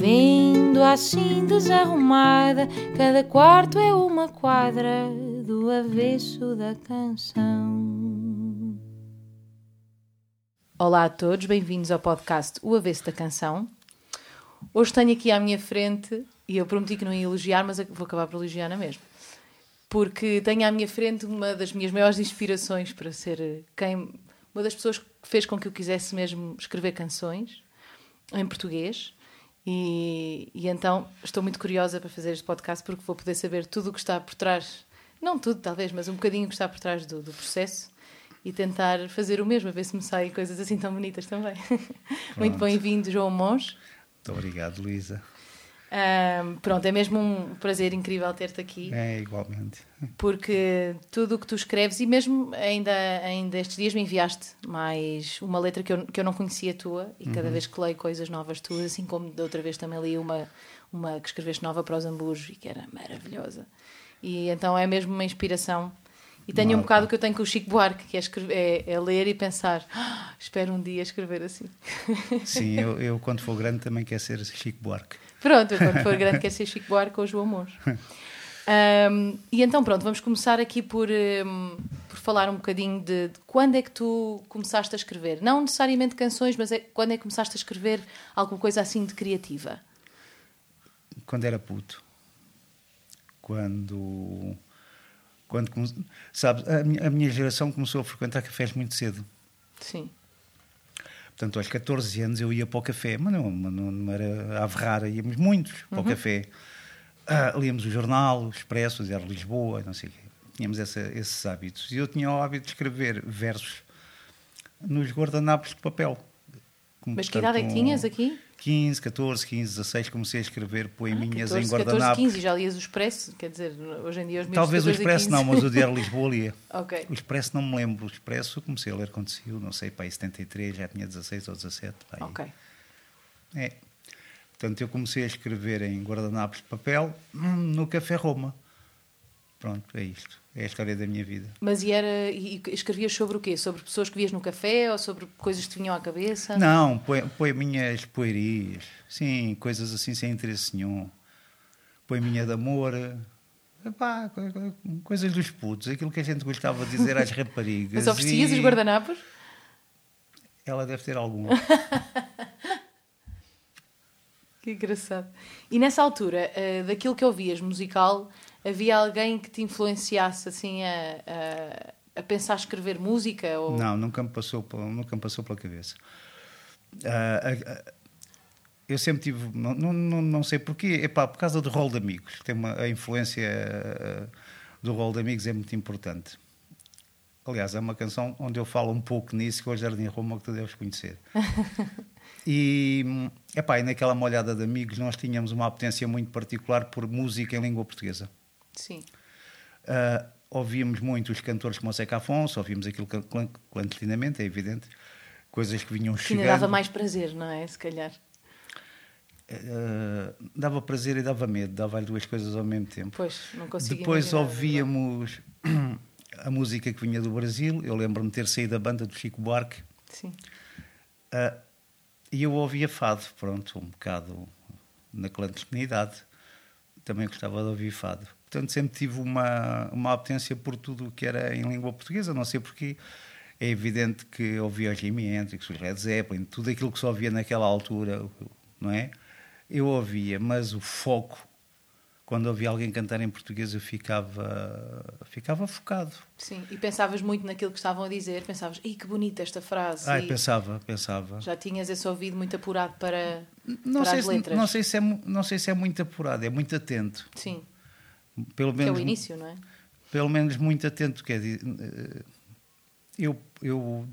[0.00, 2.66] Vendo assim desarrumada,
[2.96, 5.06] cada quarto é uma quadra
[5.44, 8.80] do avesso da canção.
[10.78, 13.68] Olá a todos, bem-vindos ao podcast O Avesso da Canção.
[14.72, 18.06] Hoje tenho aqui à minha frente, e eu prometi que não ia elogiar, mas vou
[18.06, 19.02] acabar por elogiar na mesma.
[19.86, 24.18] Porque tenho à minha frente uma das minhas maiores inspirações para ser quem.
[24.54, 27.62] Uma das pessoas que fez com que eu quisesse mesmo escrever canções
[28.32, 29.12] em português.
[29.66, 33.90] E, e então estou muito curiosa para fazer este podcast porque vou poder saber tudo
[33.90, 34.86] o que está por trás,
[35.20, 37.90] não tudo talvez, mas um bocadinho o que está por trás do, do processo
[38.44, 41.54] e tentar fazer o mesmo, a ver se me saem coisas assim tão bonitas também.
[42.36, 43.76] muito bem-vindo, João Mons.
[44.16, 45.22] Muito obrigado, Luísa.
[45.92, 48.94] Um, pronto, é mesmo um prazer incrível ter-te aqui.
[48.94, 49.82] É, igualmente.
[50.16, 52.92] Porque tudo o que tu escreves, e mesmo ainda,
[53.24, 57.12] ainda estes dias me enviaste mais uma letra que eu, que eu não conhecia tua,
[57.18, 57.52] e cada uhum.
[57.52, 60.48] vez que leio coisas novas tuas, assim como da outra vez também li uma,
[60.92, 63.66] uma que escreveste nova para os Ambujos e que era maravilhosa.
[64.22, 65.92] E então é mesmo uma inspiração.
[66.46, 68.92] E tenho um bocado que eu tenho com o Chico Buarque, que é, escrever, é,
[68.92, 71.66] é ler e pensar, ah, espero um dia escrever assim.
[72.44, 75.16] Sim, eu, eu quando for grande também quero ser Chico Buarque.
[75.40, 77.72] Pronto, quando for grande quer ser Chico Buarque ou João Mons.
[79.10, 81.76] Um, e então, pronto, vamos começar aqui por, um,
[82.08, 85.42] por falar um bocadinho de, de, quando é que tu começaste a escrever.
[85.42, 88.00] Não necessariamente canções, mas é, quando é que começaste a escrever
[88.36, 89.80] alguma coisa assim de criativa?
[91.26, 92.02] Quando era puto.
[93.42, 94.56] Quando.
[95.48, 95.70] quando
[96.32, 99.24] Sabes, a minha, a minha geração começou a frequentar cafés muito cedo.
[99.80, 100.08] Sim.
[101.40, 105.08] Portanto, aos 14 anos eu ia para o café, mas não, não, era a Ferrara,
[105.08, 106.04] íamos muitos para uhum.
[106.04, 106.44] o café.
[107.26, 110.18] Ah, líamos o jornal, o Expresso, era Lisboa, não sei o quê.
[110.54, 111.90] Tínhamos essa, esses hábitos.
[111.92, 113.82] E eu tinha o hábito de escrever versos
[114.78, 116.18] nos guardanapos de papel.
[117.00, 118.38] Como, mas que idade é que tinhas aqui?
[118.60, 122.00] 15, 14, 15, 16, comecei a escrever poeminhas ah, 14, em guardanapo.
[122.10, 123.34] 14, 15, já lias o Expresso?
[123.36, 123.72] Quer dizer,
[124.04, 126.54] hoje em dia os meus Talvez o Expresso não, mas o Diário Lisboa lia.
[126.68, 127.06] ok.
[127.08, 128.04] O Expresso não me lembro.
[128.04, 131.48] O Expresso comecei a ler quando saiu, não sei, para aí 73, já tinha 16
[131.48, 131.94] ou 17.
[132.10, 132.20] Pai.
[132.20, 132.44] Ok.
[133.56, 133.72] É.
[134.52, 138.54] Portanto, eu comecei a escrever em guardanapos de papel hum, no Café Roma.
[139.60, 140.40] Pronto, é isto.
[140.56, 141.52] É a história da minha vida.
[141.60, 143.58] Mas e, era, e escrevias sobre o quê?
[143.58, 146.56] Sobre pessoas que vias no café ou sobre coisas que te vinham à cabeça?
[146.56, 146.98] Não,
[147.36, 148.82] poeminhas poerias.
[149.06, 151.10] Sim, coisas assim sem interesse nenhum.
[152.06, 152.94] Poeminha de amor.
[153.84, 154.30] Epá,
[155.04, 155.88] coisas dos putos.
[155.88, 157.92] Aquilo que a gente gostava de dizer às raparigas.
[157.92, 158.54] Mas oferecias e...
[158.54, 159.18] os guardanapos?
[160.64, 161.48] Ela deve ter algum.
[164.62, 165.28] que engraçado.
[165.70, 168.30] E nessa altura, uh, daquilo que ouvias musical
[168.64, 173.58] havia alguém que te influenciasse assim a, a, a pensar escrever música?
[173.58, 173.76] Ou...
[173.76, 175.94] Não, nunca me passou, nunca me passou pela cabeça.
[176.96, 177.92] Uh,
[178.88, 182.40] eu sempre tive, não, não, não sei porquê, epá, por causa do rol de amigos.
[182.44, 184.28] Tem uma, a influência uh,
[184.82, 186.38] do rol de amigos é muito importante.
[187.44, 190.38] Aliás, é uma canção onde eu falo um pouco nisso, que é o Jardim Roma,
[190.38, 191.18] que tu deves conhecer.
[192.46, 193.04] e,
[193.56, 197.60] epá, e naquela molhada de amigos nós tínhamos uma potência muito particular por música em
[197.60, 198.28] língua portuguesa.
[198.74, 199.02] Sim.
[199.84, 203.08] Uh, ouvíamos muito os cantores como o Zeca Afonso, ouvíamos aquilo
[203.70, 204.88] clandestinamente, é evidente,
[205.50, 206.42] coisas que vinham chegando.
[206.42, 207.66] Que dava mais prazer, não é?
[207.66, 208.12] Se calhar.
[209.50, 213.16] Uh, dava prazer e dava medo, dava as duas coisas ao mesmo tempo.
[213.16, 215.40] Pois, não conseguia Depois ouvíamos
[216.38, 219.40] a música que vinha do Brasil, eu lembro-me de ter saído da banda do Chico
[219.40, 219.82] Buarque.
[220.08, 220.32] Sim.
[221.34, 221.60] Uh,
[222.32, 224.48] e eu ouvia fado, pronto, um bocado
[225.12, 226.22] na clandestinidade.
[227.04, 228.26] Também gostava de ouvir fado.
[228.50, 232.44] Portanto, sempre tive uma, uma apetência por tudo o que era em língua portuguesa, não
[232.44, 232.96] sei porquê.
[233.60, 237.30] É evidente que ouvia os Jimi Hendrix, os Led Zeppelin, tudo aquilo que se ouvia
[237.30, 238.26] naquela altura,
[238.80, 239.12] não é?
[239.68, 241.46] Eu ouvia, mas o foco,
[242.26, 246.16] quando ouvia alguém cantar em português, eu ficava, ficava focado.
[246.36, 250.10] Sim, e pensavas muito naquilo que estavam a dizer, pensavas, ei, que bonita esta frase.
[250.10, 251.40] Ai, pensava, pensava.
[251.40, 253.44] Já tinhas esse ouvido muito apurado para,
[253.84, 254.58] não para as letras?
[254.58, 257.28] Não sei, se é, não sei se é muito apurado, é muito atento.
[257.36, 257.62] Sim.
[258.56, 259.56] Pelo menos, que é o início, não é?
[260.10, 261.22] Pelo menos muito atento.
[261.22, 262.22] Quer dizer, eh,
[263.18, 264.06] eu, eu.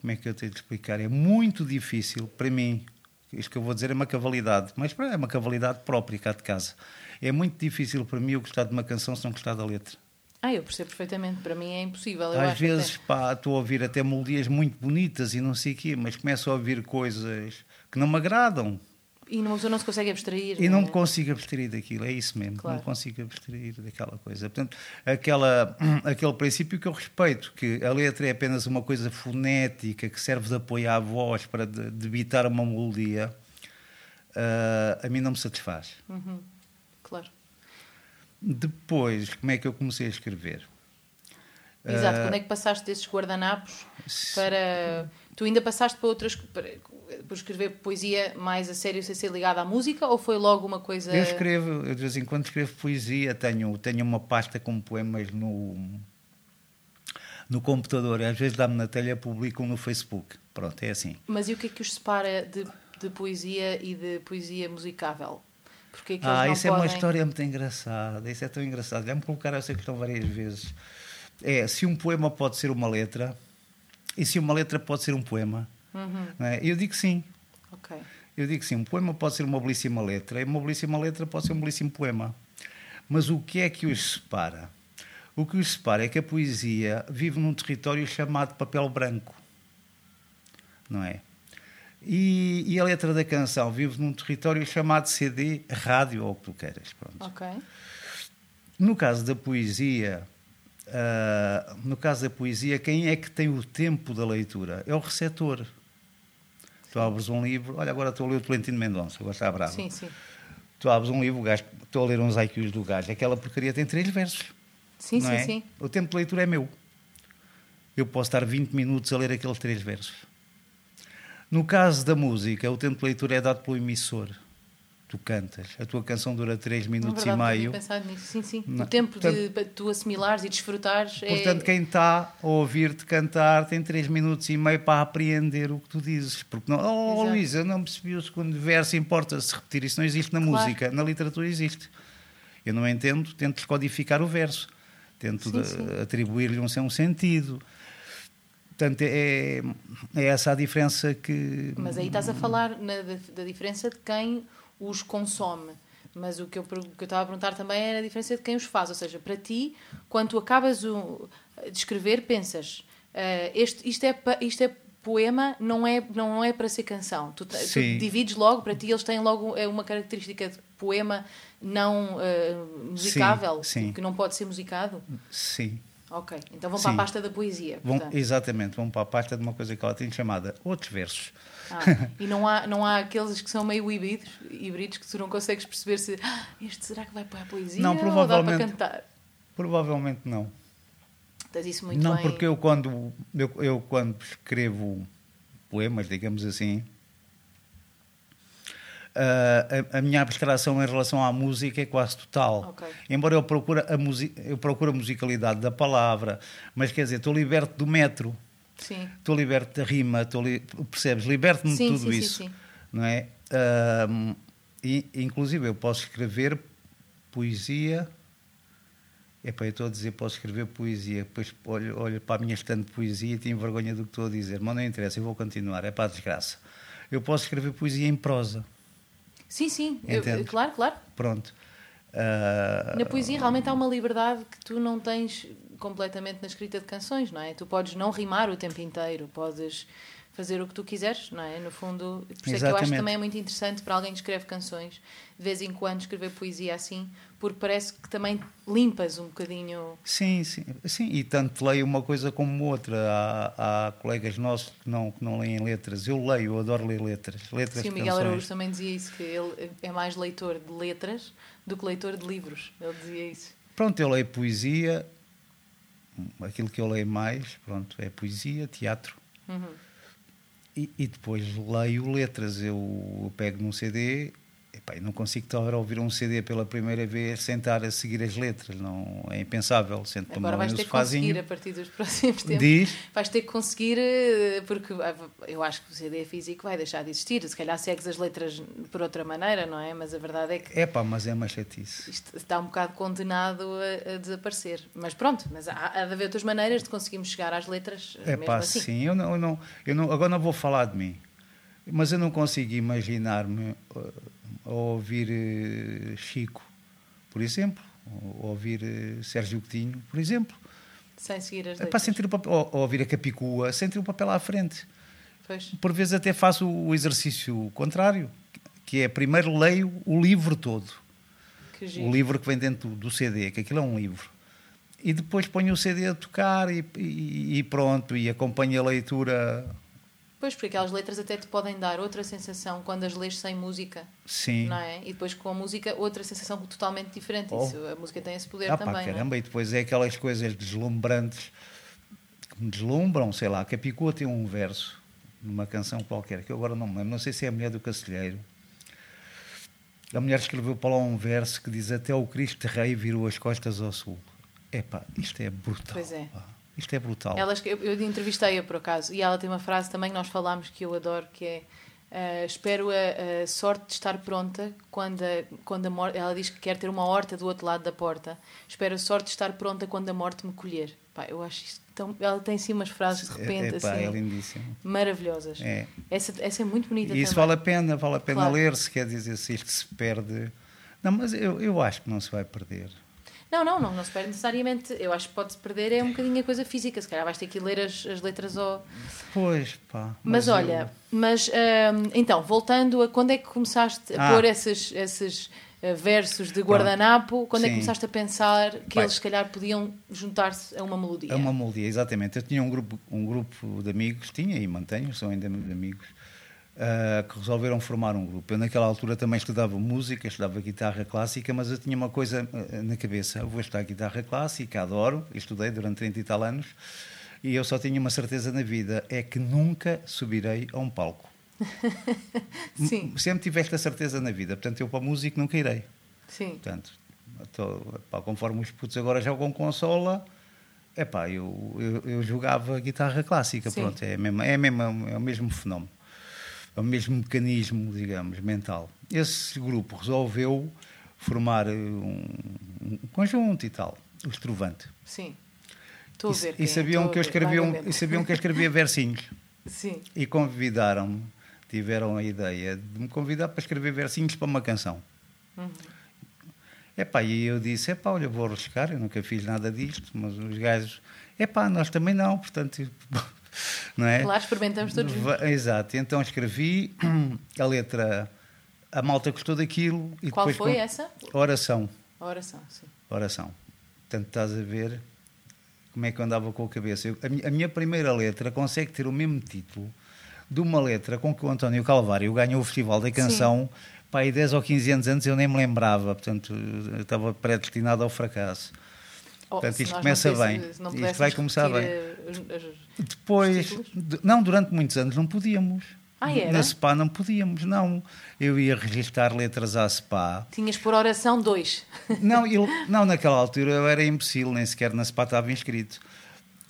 [0.00, 1.00] Como é que eu tenho de explicar?
[1.00, 2.84] É muito difícil para mim,
[3.32, 6.42] isto que eu vou dizer é uma cavalidade, mas é uma cavalidade própria cá de
[6.42, 6.74] casa.
[7.20, 9.96] É muito difícil para mim eu gostar de uma canção se não gostar da letra.
[10.42, 11.40] Ah, eu percebo perfeitamente.
[11.42, 12.30] Para mim é impossível.
[12.38, 13.04] Às vezes, até.
[13.06, 16.50] pá, estou a ouvir até melodias muito bonitas e não sei o quê, mas começo
[16.50, 18.78] a ouvir coisas que não me agradam.
[19.28, 20.56] E pessoa não se consegue abstrair.
[20.60, 20.82] E não é?
[20.82, 22.58] me consigo abstrair daquilo, é isso mesmo.
[22.58, 22.76] Claro.
[22.76, 24.48] Não consigo abstrair daquela coisa.
[24.48, 30.08] Portanto, aquela, aquele princípio que eu respeito, que a letra é apenas uma coisa fonética
[30.08, 33.34] que serve de apoio à voz para de- debitar uma melodia,
[34.36, 35.94] ah, a mim não me satisfaz.
[36.08, 36.38] Uhum.
[37.02, 37.26] Claro.
[38.40, 40.62] Depois, como é que eu comecei a escrever?
[41.84, 42.18] Exato.
[42.18, 43.86] Ah, Quando é que passaste desses guardanapos
[44.34, 45.10] para.
[45.34, 46.34] Tu ainda passaste para outras.
[46.36, 46.68] Para,
[47.28, 50.80] por escrever poesia mais a sério sem ser ligada à música ou foi logo uma
[50.80, 51.14] coisa.
[51.14, 55.30] Eu escrevo, eu de vez em quando escrevo poesia, tenho, tenho uma pasta com poemas
[55.30, 55.76] no,
[57.48, 60.36] no computador, às vezes dá-me na telha, publico no Facebook.
[60.52, 61.16] Pronto, é assim.
[61.26, 62.66] Mas e o que é que os separa de,
[63.00, 65.42] de poesia e de poesia musicável?
[65.92, 66.86] Porque é Ah, isso é podem...
[66.86, 69.06] uma história muito engraçada, isso é tão engraçado.
[69.06, 70.74] Já me colocaram essa questão várias vezes.
[71.42, 73.36] É, se um poema pode ser uma letra,
[74.16, 75.68] e se uma letra pode ser um poema.
[75.96, 76.46] Uhum.
[76.46, 76.60] é?
[76.62, 77.24] Eu digo sim.
[77.72, 77.96] Ok.
[78.36, 81.46] Eu digo sim, um poema pode ser uma belíssima letra, e uma belíssima letra pode
[81.46, 82.34] ser um belíssimo poema.
[83.08, 84.68] Mas o que é que os separa?
[85.34, 89.34] O que os separa é que a poesia vive num território chamado papel branco.
[90.88, 91.20] Não é?
[92.02, 96.42] E, e a letra da canção vive num território chamado CD, rádio ou o que
[96.42, 96.92] tu queiras.
[96.92, 97.16] Pronto.
[97.20, 97.46] Ok.
[98.78, 100.26] No caso da poesia,
[100.88, 104.84] ah, no caso da poesia, quem é que tem o tempo da leitura?
[104.86, 105.66] É o receptor.
[106.96, 109.70] Tu abres um livro, olha, agora estou a ler o Tolentino Mendonça, agora está bravo.
[109.70, 110.08] Sim, sim.
[110.78, 113.84] Tu abres um livro, gajo, estou a ler uns IQs do gajo, aquela porcaria tem
[113.84, 114.44] três versos.
[114.98, 115.44] Sim, não sim, é?
[115.44, 115.62] sim.
[115.78, 116.66] O tempo de leitura é meu.
[117.94, 120.14] Eu posso estar 20 minutos a ler aqueles três versos.
[121.50, 124.30] No caso da música, o tempo de leitura é dado pelo emissor.
[125.08, 127.60] Tu cantas, a tua canção dura 3 Na minutos verdade, e não meio.
[127.60, 128.26] tinha pensado nisso.
[128.26, 128.64] Sim, sim.
[128.66, 128.84] Não.
[128.84, 131.28] O tempo Portanto- de tu assimilares e desfrutares é...
[131.28, 135.88] Portanto, quem está a ouvir-te cantar tem 3 minutos e meio para apreender o que
[135.88, 136.42] tu dizes.
[136.42, 137.30] Porque não, oh Exato.
[137.30, 139.84] Luísa, não percebi o segundo verso, importa-se repetir.
[139.84, 140.64] Isso não existe na Claro.
[140.64, 141.88] música, na literatura existe.
[142.64, 144.66] Eu não entendo, tento descodificar o verso,
[145.20, 145.52] tento
[146.02, 147.62] atribuir-lhe um, um sentido.
[148.70, 149.62] Portanto, é,
[150.16, 151.72] é essa a diferença que.
[151.78, 154.44] Mas aí estás a falar na- da, da diferença de quem
[154.80, 155.72] os consome.
[156.14, 158.64] Mas o que eu, que estava a perguntar também era a diferença de quem os
[158.64, 158.88] faz.
[158.88, 159.76] Ou seja, para ti,
[160.08, 161.28] quando tu acabas o,
[161.70, 162.84] de escrever, pensas
[163.14, 167.32] "Ah, este, isto, é, isto é poema, não é, não é para ser canção.
[167.32, 167.96] Tu, tu Sim.
[167.96, 171.24] divides logo, para ti eles têm logo é uma característica de poema
[171.62, 173.92] não ah, musicável, sim.
[173.92, 175.02] que não pode ser musicado.
[175.30, 175.78] Sim.
[176.10, 176.96] Ok, então vão para a Sim.
[176.96, 177.80] pasta da poesia.
[177.82, 181.32] Vão, exatamente, vão para a pasta de uma coisa que ela tem chamada outros versos.
[181.68, 181.80] Ah,
[182.20, 185.64] e não há, não há aqueles que são meio híbridos, híbridos que tu não consegues
[185.64, 188.70] perceber se "Ah, este será que vai para a poesia Não, ou dá para provavelmente-
[188.70, 189.04] cantar.
[189.56, 190.48] Provavelmente não.
[191.50, 192.22] Tens isso muito não, bem.
[192.22, 195.04] porque eu quando, eu, eu quando escrevo
[195.68, 196.84] poemas, digamos assim,
[199.16, 202.68] ah, a, a minha abstração em relação à música é quase total.
[202.70, 202.86] Ok.
[203.08, 203.96] Embora eu procure, a
[204.44, 206.38] eu procure a musicalidade da palavra,
[206.74, 208.36] mas quer dizer, estou liberto do metro,
[208.76, 209.08] Sim.
[209.18, 210.60] estou liberto da rima, estou li,
[210.90, 211.24] percebes?
[211.24, 212.44] Liberto-me de Sim, tudo sim, sim, isso.
[212.44, 212.50] sim.
[212.92, 213.26] Não é?
[213.50, 214.34] Ah,
[214.84, 216.58] e, inclusive, eu posso escrever
[217.32, 218.08] poesia.
[219.42, 222.86] Epá, eu estou a dizer, posso escrever poesia, depois olho, olho para a minha estante
[222.86, 225.36] de poesia e tenho vergonha do que estou a dizer, mas não interessa, eu vou
[225.36, 226.58] continuar, é para a desgraça.
[227.10, 228.64] Eu posso escrever poesia em prosa,
[229.48, 230.00] Sim, sim.
[230.08, 230.94] Eu- claro, claro.
[231.14, 231.54] pronto.
[232.12, 235.46] Ah, Na poesia realmente há uma liberdade que tu não tens
[235.78, 237.52] completamente na escrita de canções, não é?
[237.52, 239.86] Tu podes não rimar o tempo inteiro, podes
[240.36, 241.58] fazer o que tu quiseres, não é?
[241.58, 244.12] No fundo, por isso é que eu acho que também é muito interessante para alguém
[244.12, 245.00] que escreve canções,
[245.38, 247.08] de vez em quando escrever poesia assim,
[247.40, 248.38] porque parece que também
[248.68, 249.98] limpas um bocadinho.
[250.04, 252.96] Sim, sim, sim, e tanto leio uma coisa como outra.
[253.56, 256.06] Há, há colegas nossos que não, que não leem letras.
[256.06, 257.50] Eu leio, eu adoro ler letras.
[257.50, 258.26] letras Sim, o Miguel canções.
[258.26, 261.32] Araújo também dizia isso, que ele é mais leitor de letras
[261.66, 262.72] do que leitor de livros.
[262.78, 263.54] Ele dizia isso.
[263.74, 265.06] Pronto, eu leio poesia,
[266.42, 269.16] aquilo que eu leio mais, pronto, é poesia, teatro.
[269.48, 269.85] Uhum.
[270.76, 272.60] E, depois leio letras.
[272.60, 274.32] Eu pego num CD,
[275.00, 278.36] não consigo estar a ouvir um CD pela primeira vez sem estar a seguir as
[278.36, 278.78] letras.
[278.80, 280.04] Não, é impensável.
[280.04, 282.58] Sento-me Agora vais ter que conseguir a partir dos próximos tempos.
[282.58, 282.94] Diz.
[283.12, 285.14] Vais ter que conseguir, eh, porque ah,
[285.48, 287.46] eu acho que o CD físico vai deixar de existir.
[287.48, 289.92] Se calhar segues as letras por outra maneira, não é?
[289.92, 292.08] Mas a verdade é que É pá, mas é uma chatice.
[292.10, 293.64] isto está um bocado condenado
[294.06, 294.80] a, a desaparecer.
[294.94, 298.30] Mas pronto, mas há, há de haver outras maneiras de conseguirmos chegar às letras É
[298.30, 298.80] mesmo pá, assim.
[298.80, 299.02] sim.
[299.04, 301.18] Eu não, eu não, eu não, agora não vou falar de mim.
[301.88, 304.12] Mas eu não consigo imaginar-me uh,
[304.66, 306.62] a ouvir uh, Chico,
[307.30, 310.56] por exemplo, ou ouvir uh, Sérgio Coutinho, por exemplo.
[311.16, 313.98] Sem seguir as É para sentir o papel, ou, ou ouvir a Capicua, sem ter
[313.98, 314.86] o papel à frente.
[315.46, 315.72] Pois.
[315.80, 318.30] Por vezes até faço o exercício contrário,
[318.84, 320.92] que é primeiro leio o livro todo,
[321.98, 324.28] o livro que vem dentro do CD, que aquilo é um livro.
[325.02, 329.64] E depois ponho o CD a tocar e, e- e pronto, e acompanho a leitura.
[330.38, 334.06] Pois, porque aquelas letras até te podem dar outra sensação quando as lês sem música,
[334.26, 334.66] Sim.
[334.66, 335.00] não é?
[335.02, 337.48] E depois com a música, outra sensação totalmente diferente.
[337.54, 337.64] Oh.
[337.64, 338.92] Isso, a música tem esse poder Ah, pá, também.
[338.94, 339.12] não é?
[339.14, 341.50] caramba, e depois é aquelas coisas deslumbrantes
[342.50, 345.00] que me deslumbram, sei lá, a Capicua tem um verso
[345.42, 347.70] numa canção qualquer, que eu agora não me lembro, não sei se é a mulher
[347.70, 348.38] do Cacilheiro.
[350.14, 353.38] A mulher escreveu para lá um verso que diz até o Cristo Rei virou as
[353.38, 354.18] costas ao sul.
[354.72, 355.94] Epá, isto é brutal.
[355.94, 356.24] Pois é.
[356.26, 356.44] pá.
[356.76, 357.36] Isto é brutal.
[357.38, 360.68] Ela, eu, eu entrevistei-a por acaso e ela tem uma frase também que nós falámos
[360.68, 361.62] que eu adoro que é
[362.10, 366.48] ah, espero a, a sorte de estar pronta quando a, quando a morte ela diz
[366.50, 369.52] que quer ter uma horta do outro lado da porta espero a sorte de estar
[369.54, 372.90] pronta quando a morte me colher Pá, eu acho isto tão ela tem assim umas
[372.90, 374.76] frases de repente Epá, assim é lindíssimo.
[374.84, 375.86] maravilhosas É.
[376.10, 378.54] essa, essa é muito bonita E isso também vale a pena, vale a pena Claro.
[378.54, 380.52] ler-se, quer dizer, se isto se perde.
[381.02, 382.90] Não, mas eu, eu acho que não se vai perder.
[383.50, 384.94] Não, não, não, não se perde necessariamente.
[384.98, 387.00] Eu acho que pode-se perder é um bocadinho a coisa física.
[387.00, 388.84] Se calhar vais ter que ler as, as letras ao.
[389.32, 390.16] Pois, pá.
[390.22, 394.32] Mas, eu- olha, mas hum, então, voltando a quando é que começaste a Ah.
[394.34, 395.48] pôr esses, esses
[395.80, 397.80] eh, versos de guardanapo, quando é que Sim.
[397.80, 399.02] começaste a pensar que Bem.
[399.04, 401.30] eles se calhar podiam juntar-se a uma melodia?
[401.32, 402.36] É uma melodia, exatamente.
[402.36, 406.06] Eu tinha um grupo, um grupo de amigos, tinha e mantenho, são ainda amigos,
[406.78, 408.52] ah, que resolveram formar um grupo.
[408.52, 412.82] Eu, naquela altura, também estudava música, estudava guitarra clássica, mas eu tinha uma coisa ah,
[412.82, 416.66] na cabeça: eu vou estudar guitarra clássica, adoro, estudei durante 30 e tal anos,
[417.42, 421.28] e eu só tinha uma certeza na vida: é que nunca subirei a um palco.
[422.76, 425.82] Sim, Sempre tive esta certeza na vida, portanto, eu para músico nunca irei.
[426.28, 426.50] sim.
[426.50, 426.92] Portanto,
[427.52, 427.78] tô,
[428.10, 430.22] pá, conforme os putos agora jogam consola,
[430.94, 433.80] epá, eu, eu, eu jogava guitarra clássica, Sim.
[433.80, 435.90] pronto, é, mesmo, é, mesmo, é o mesmo fenómeno,
[436.76, 438.90] é o mesmo mecanismo, digamos, mental.
[439.12, 440.70] Esse grupo resolveu
[441.16, 442.24] formar eh, um,
[442.82, 444.86] um conjunto e tal, o Estrovante.
[445.04, 445.34] Sim.
[446.12, 446.54] Estou a E, ver.
[446.58, 449.22] e é, sabiam a que eu escrevia um, e sabiam que eu escrevia versinhos.
[449.66, 451.22] Sim, E convidaram-me,
[451.68, 455.02] tiveram a ideia de me convidar para escrever versinhos para uma canção.
[455.56, 455.68] Uhum.
[456.96, 460.56] Epá, e eu disse, epá, olha, vou arriscar, eu nunca fiz nada disto, mas os
[460.56, 461.02] gajos,
[461.38, 462.88] epá, nós também não, portanto,
[463.96, 464.22] não é?
[464.22, 465.42] claro, experimentamos todos juntos.
[465.42, 466.94] Exato, então escrevi
[467.58, 468.30] a letra,
[468.92, 471.08] a malta gostou daquilo e Qual depois foi com- essa?
[471.32, 471.88] oração,
[472.20, 472.86] oração, sim.
[473.10, 473.50] oração.
[474.08, 475.00] Portanto, estás a ver
[475.92, 477.08] como é que eu andava com a cabeça.
[477.08, 479.92] Eu- a, mi- a minha primeira letra consegue ter o mesmo título
[480.50, 483.68] de uma letra com que o António Calvário ganhou o Festival da Canção.
[484.10, 486.54] Pá, aí 10 ou 15 anos antes eu nem me lembrava, portanto,
[486.94, 488.72] eu estava predestinado ao fracasso.
[489.48, 490.56] Oh, Portanto, isto começa bem.
[490.70, 493.74] Isto vai começar repetir, eh, as- as- Depois,
[494.22, 495.84] não, durante muitos anos não podíamos.
[496.20, 496.28] Ah?
[496.50, 498.02] Na SPA não podíamos, não.
[498.40, 500.46] Eu ia registar letras à SPA.
[500.50, 501.84] Tinhas por oração dois.
[502.20, 502.44] Não,
[502.88, 506.00] não, naquela altura eu era imbecil, nem sequer na SPA estava inscrito.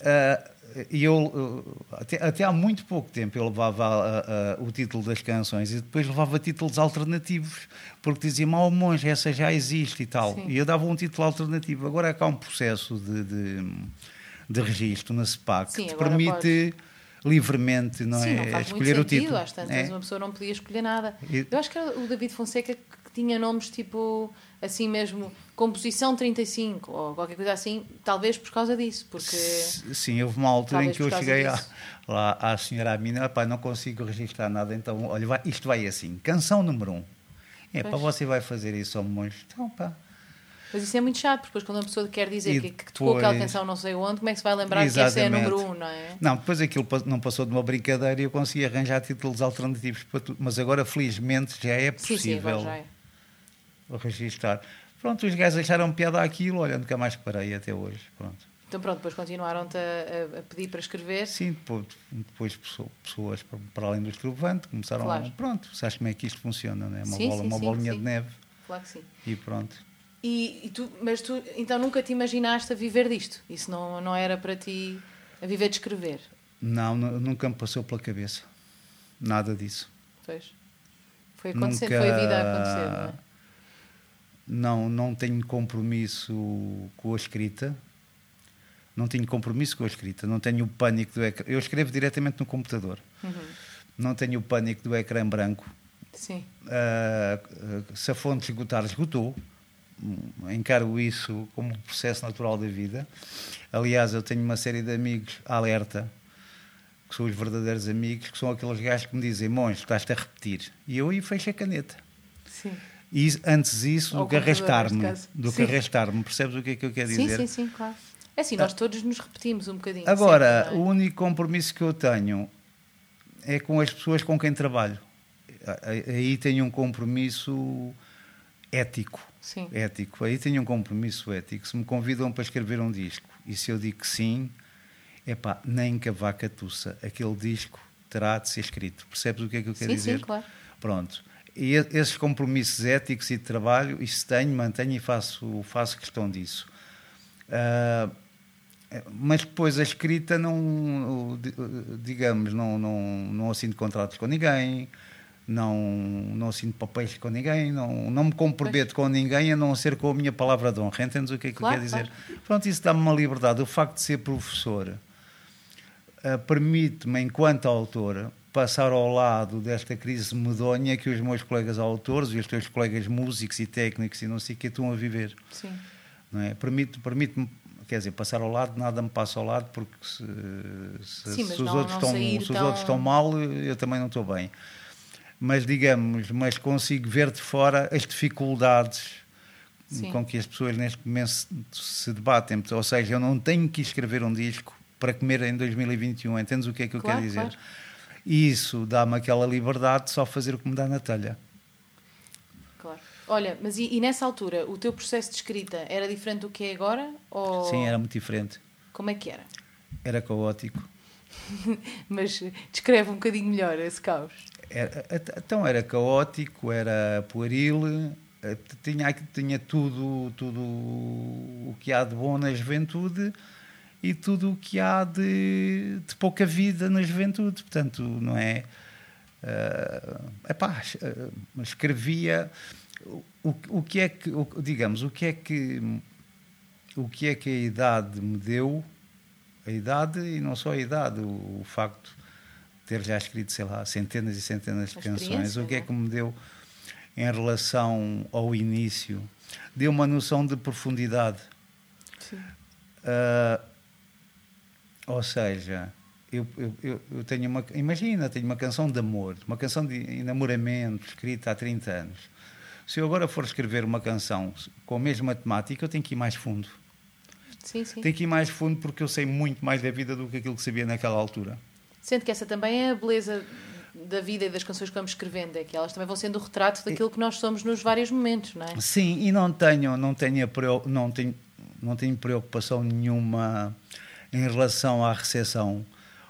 [0.01, 0.51] Ah,
[0.91, 4.25] E eu, uh, até, até há muito pouco tempo, eu levava ah,
[4.59, 7.67] ah, o título das canções e depois levava títulos alternativos,
[8.01, 10.35] porque dizia, mal monge, essa já existe e tal.
[10.35, 10.45] Sim.
[10.47, 11.87] E eu dava um título alternativo.
[11.87, 13.73] Agora é que há um processo de, de,
[14.49, 16.73] de registro na SPAC Sim, que te permite
[17.25, 19.21] livremente não Sim, é, não faz muito escolher o sentido.
[19.21, 19.37] título.
[19.39, 19.83] Às tantas, É.
[19.89, 21.17] uma pessoa não podia escolher nada.
[21.29, 26.15] E- Eu acho que era o David Fonseca que tinha nomes tipo, assim mesmo, composição
[26.15, 29.35] 35 ou qualquer coisa assim, talvez por causa disso, porque.
[29.35, 31.69] Sim, houve uma altura Talvez em que eu cheguei disso.
[32.07, 36.19] lá à senhora Amina, pá, não consigo registrar nada, então, olha, vai- isto vai assim,
[36.23, 37.03] canção número um.
[37.73, 38.01] É, pá, Pois.
[38.03, 39.45] você vai fazer isso ao monge.
[39.51, 39.91] Então, pá.
[40.71, 42.93] Mas isso é muito chato, porque depois quando uma pessoa quer dizer E que, que
[42.93, 45.03] tocou aquela canção não sei onde, como é que se vai lembrar que essa é
[45.03, 45.49] a Exatamente.
[45.49, 46.17] número um, não é?
[46.21, 50.19] Não, depois aquilo não passou de uma brincadeira e eu consegui arranjar títulos alternativos para
[50.19, 50.37] tudo.
[50.39, 52.83] Mas agora, felizmente, já é Sim, sim, possível já é.
[54.03, 54.61] registrar.
[55.01, 57.99] Pronto, os gajos acharam piada àquilo, olha, nunca mais parei até hoje.
[58.17, 58.45] Pronto.
[58.67, 61.25] Então pronto, depois continuaram-te a, a- pedir para escrever.
[61.27, 65.25] Sim, depois, depois pessoa- pessoas para, além do estrovante começaram Claro.
[65.25, 65.29] a.
[65.31, 67.03] Pronto, sabes como é que isto funciona, não é?
[67.03, 68.27] Uma, Sim, bola, sim, uma sim, bolinha de neve
[68.65, 69.01] Claro que sim.
[69.25, 69.75] e pronto.
[70.21, 73.41] E, e tu, mas tu então nunca te imaginaste a viver disto?
[73.49, 74.99] Isso não, não era para ti
[75.41, 76.19] a viver de escrever?
[76.61, 78.41] Não, nu- nunca me passou pela cabeça.
[79.21, 79.89] Nada disso.
[80.25, 80.51] Pois.
[81.37, 83.26] Foi acontecendo, Nunca- foi a vida a acontecer, não é?
[84.47, 86.33] Não, não tenho compromisso
[86.95, 87.75] com a escrita.
[88.95, 90.25] Não tenho compromisso com a escrita.
[90.25, 91.45] Não tenho o pânico do ecrã.
[91.47, 92.97] Eu escrevo diretamente no computador.
[93.23, 93.31] Uhum.
[93.97, 95.69] não tenho o pânico do ecrã branco.
[96.13, 96.43] Sim.
[96.63, 99.35] Uh, se a fonte esgotar, esgotou.
[100.49, 103.07] Encaro isso como um processo natural da vida.
[103.71, 106.11] Aliás, eu tenho uma série de amigos alerta,
[107.09, 110.15] que são os verdadeiros amigos, que são aqueles gajos que me dizem: Monge, estás-te a
[110.15, 110.71] repetir.
[110.87, 111.95] E eu aí fecho a caneta.
[112.45, 112.71] Sim.
[113.11, 115.13] E antes isso, do que arrastar-me.
[115.33, 115.63] Do que Sim.
[115.63, 116.23] arrastar-me.
[116.23, 117.37] Percebes o que é que eu quero Sim, dizer?
[117.37, 117.95] sim, sim, claro.
[118.35, 120.07] É assim, nós todos nos repetimos um bocadinho.
[120.07, 120.89] Agora, sempre, o é?
[120.89, 122.49] único compromisso que eu tenho
[123.43, 124.99] é com as pessoas com quem trabalho.
[126.07, 127.93] Aí tenho um compromisso
[128.71, 129.19] ético.
[129.41, 129.69] Sim.
[129.71, 130.23] Ético.
[130.23, 131.67] Aí tenho um compromisso ético.
[131.67, 134.51] Se me convidam para escrever um disco e se eu digo que sim,
[135.25, 139.07] epá, nem que a vaca tussa, aquele disco terá de ser escrito.
[139.07, 140.17] Percebes o que é que eu quero Sim, dizer?
[140.19, 140.43] sim, claro.
[140.79, 141.23] Pronto.
[141.59, 146.67] E esses compromissos éticos e de trabalho, isso tenho, mantenho e faço, faço questão disso.
[147.49, 148.09] Ah,
[149.11, 151.53] mas depois a escrita não, di-
[152.03, 153.01] digamos, não, não,
[153.33, 154.87] não assino contratos com ninguém,
[155.47, 155.75] não,
[156.35, 160.11] não assino papéis com ninguém, não, não me comprometo com ninguém a não ser com
[160.11, 161.03] a minha palavra de honra.
[161.03, 162.11] Entendes o que é que Claro, eu quero dizer?
[162.45, 163.61] Pronto, isso dá-me uma liberdade.
[163.61, 164.93] O facto de ser professor
[166.23, 172.29] ah, permite-me, enquanto autor, passar ao lado desta crise medonha que os meus colegas autores
[172.29, 175.35] e os teus colegas músicos e técnicos e não sei o que estão a viver
[175.51, 175.69] Sim.
[176.31, 176.55] não é?
[176.55, 177.47] Permite, permite-me,
[177.87, 180.23] quer dizer, passar ao lado, nada me passa ao lado, porque se,
[181.03, 183.75] se- Sim, se os, não- outros, não estão, se os tão- outros estão mal, eu
[183.75, 184.49] também não estou bem.
[185.39, 189.17] Mas digamos, mas consigo ver de fora as dificuldades
[189.87, 190.11] Sim.
[190.11, 192.63] com que as pessoas neste momento se, se debatem.
[192.71, 196.39] Ou seja, eu não tenho que escrever um disco para comer em 2021.
[196.39, 197.41] Entendes o que é que eu Claro, quero dizer?
[197.41, 197.55] claro.
[198.29, 201.37] E isso dá-me aquela liberdade de só fazer o que me dá na telha.
[202.77, 202.99] Claro.
[203.25, 206.65] Olha, mas e, e nessa altura, o teu processo de escrita era diferente do que
[206.65, 207.13] é agora?
[207.31, 208.59] Ou Sim, era muito diferente.
[208.91, 209.43] como é que era?
[210.03, 210.83] Era caótico.
[212.09, 212.41] Mas
[212.71, 214.33] descreve um bocadinho melhor esse caos.
[214.69, 215.05] Era-
[215.37, 222.37] então era caótico, era pueril, eh, tinha, tinha tudo, tudo o que há de bom
[222.37, 223.31] na juventude
[224.01, 227.63] e tudo o que há de, de pouca vida na juventude.
[227.63, 228.63] Portanto, não é?
[229.43, 230.17] eh,
[230.49, 231.29] epá, eh,
[231.61, 232.51] escrevia
[233.43, 235.81] o, o que é que, o- digamos, o que é que
[236.95, 238.83] o que é que a idade me deu,
[239.65, 243.65] a idade e não só a idade, o, o facto de ter já escrito, sei
[243.65, 245.81] lá, centenas e centenas de canções, o que é é?
[245.81, 246.33] que me deu
[247.15, 249.21] em relação ao início?
[249.75, 251.39] Deu uma noção de profundidade.
[252.19, 252.39] Sim.
[253.03, 253.61] Ah,
[255.07, 255.91] ou seja,
[256.31, 256.45] eu,
[256.83, 257.65] eu, eu- tenho uma.
[257.73, 262.17] Imagina, tenho uma canção de amor, uma canção de enamoramento escrita há 30 anos.
[262.85, 264.53] Se eu agora for escrever uma canção
[264.85, 266.67] com a mesma temática, eu tenho que ir mais fundo.
[267.63, 268.01] Sim, sim.
[268.01, 270.55] Tenho que ir mais fundo porque eu sei muito mais da vida do que aquilo
[270.55, 271.57] que sabia naquela altura.
[272.01, 273.43] Sendo que essa também é a beleza
[273.93, 276.41] da vida e das canções que vamos escrevendo, é que elas também vão sendo o
[276.41, 278.79] retrato daquilo que nós somos nos vários momentos, não é?
[278.79, 280.49] Sim, e não tenho, não tenho,
[280.85, 281.35] não tenho,
[281.81, 283.75] não tenho preocupação nenhuma
[284.31, 285.85] em relação à recepção.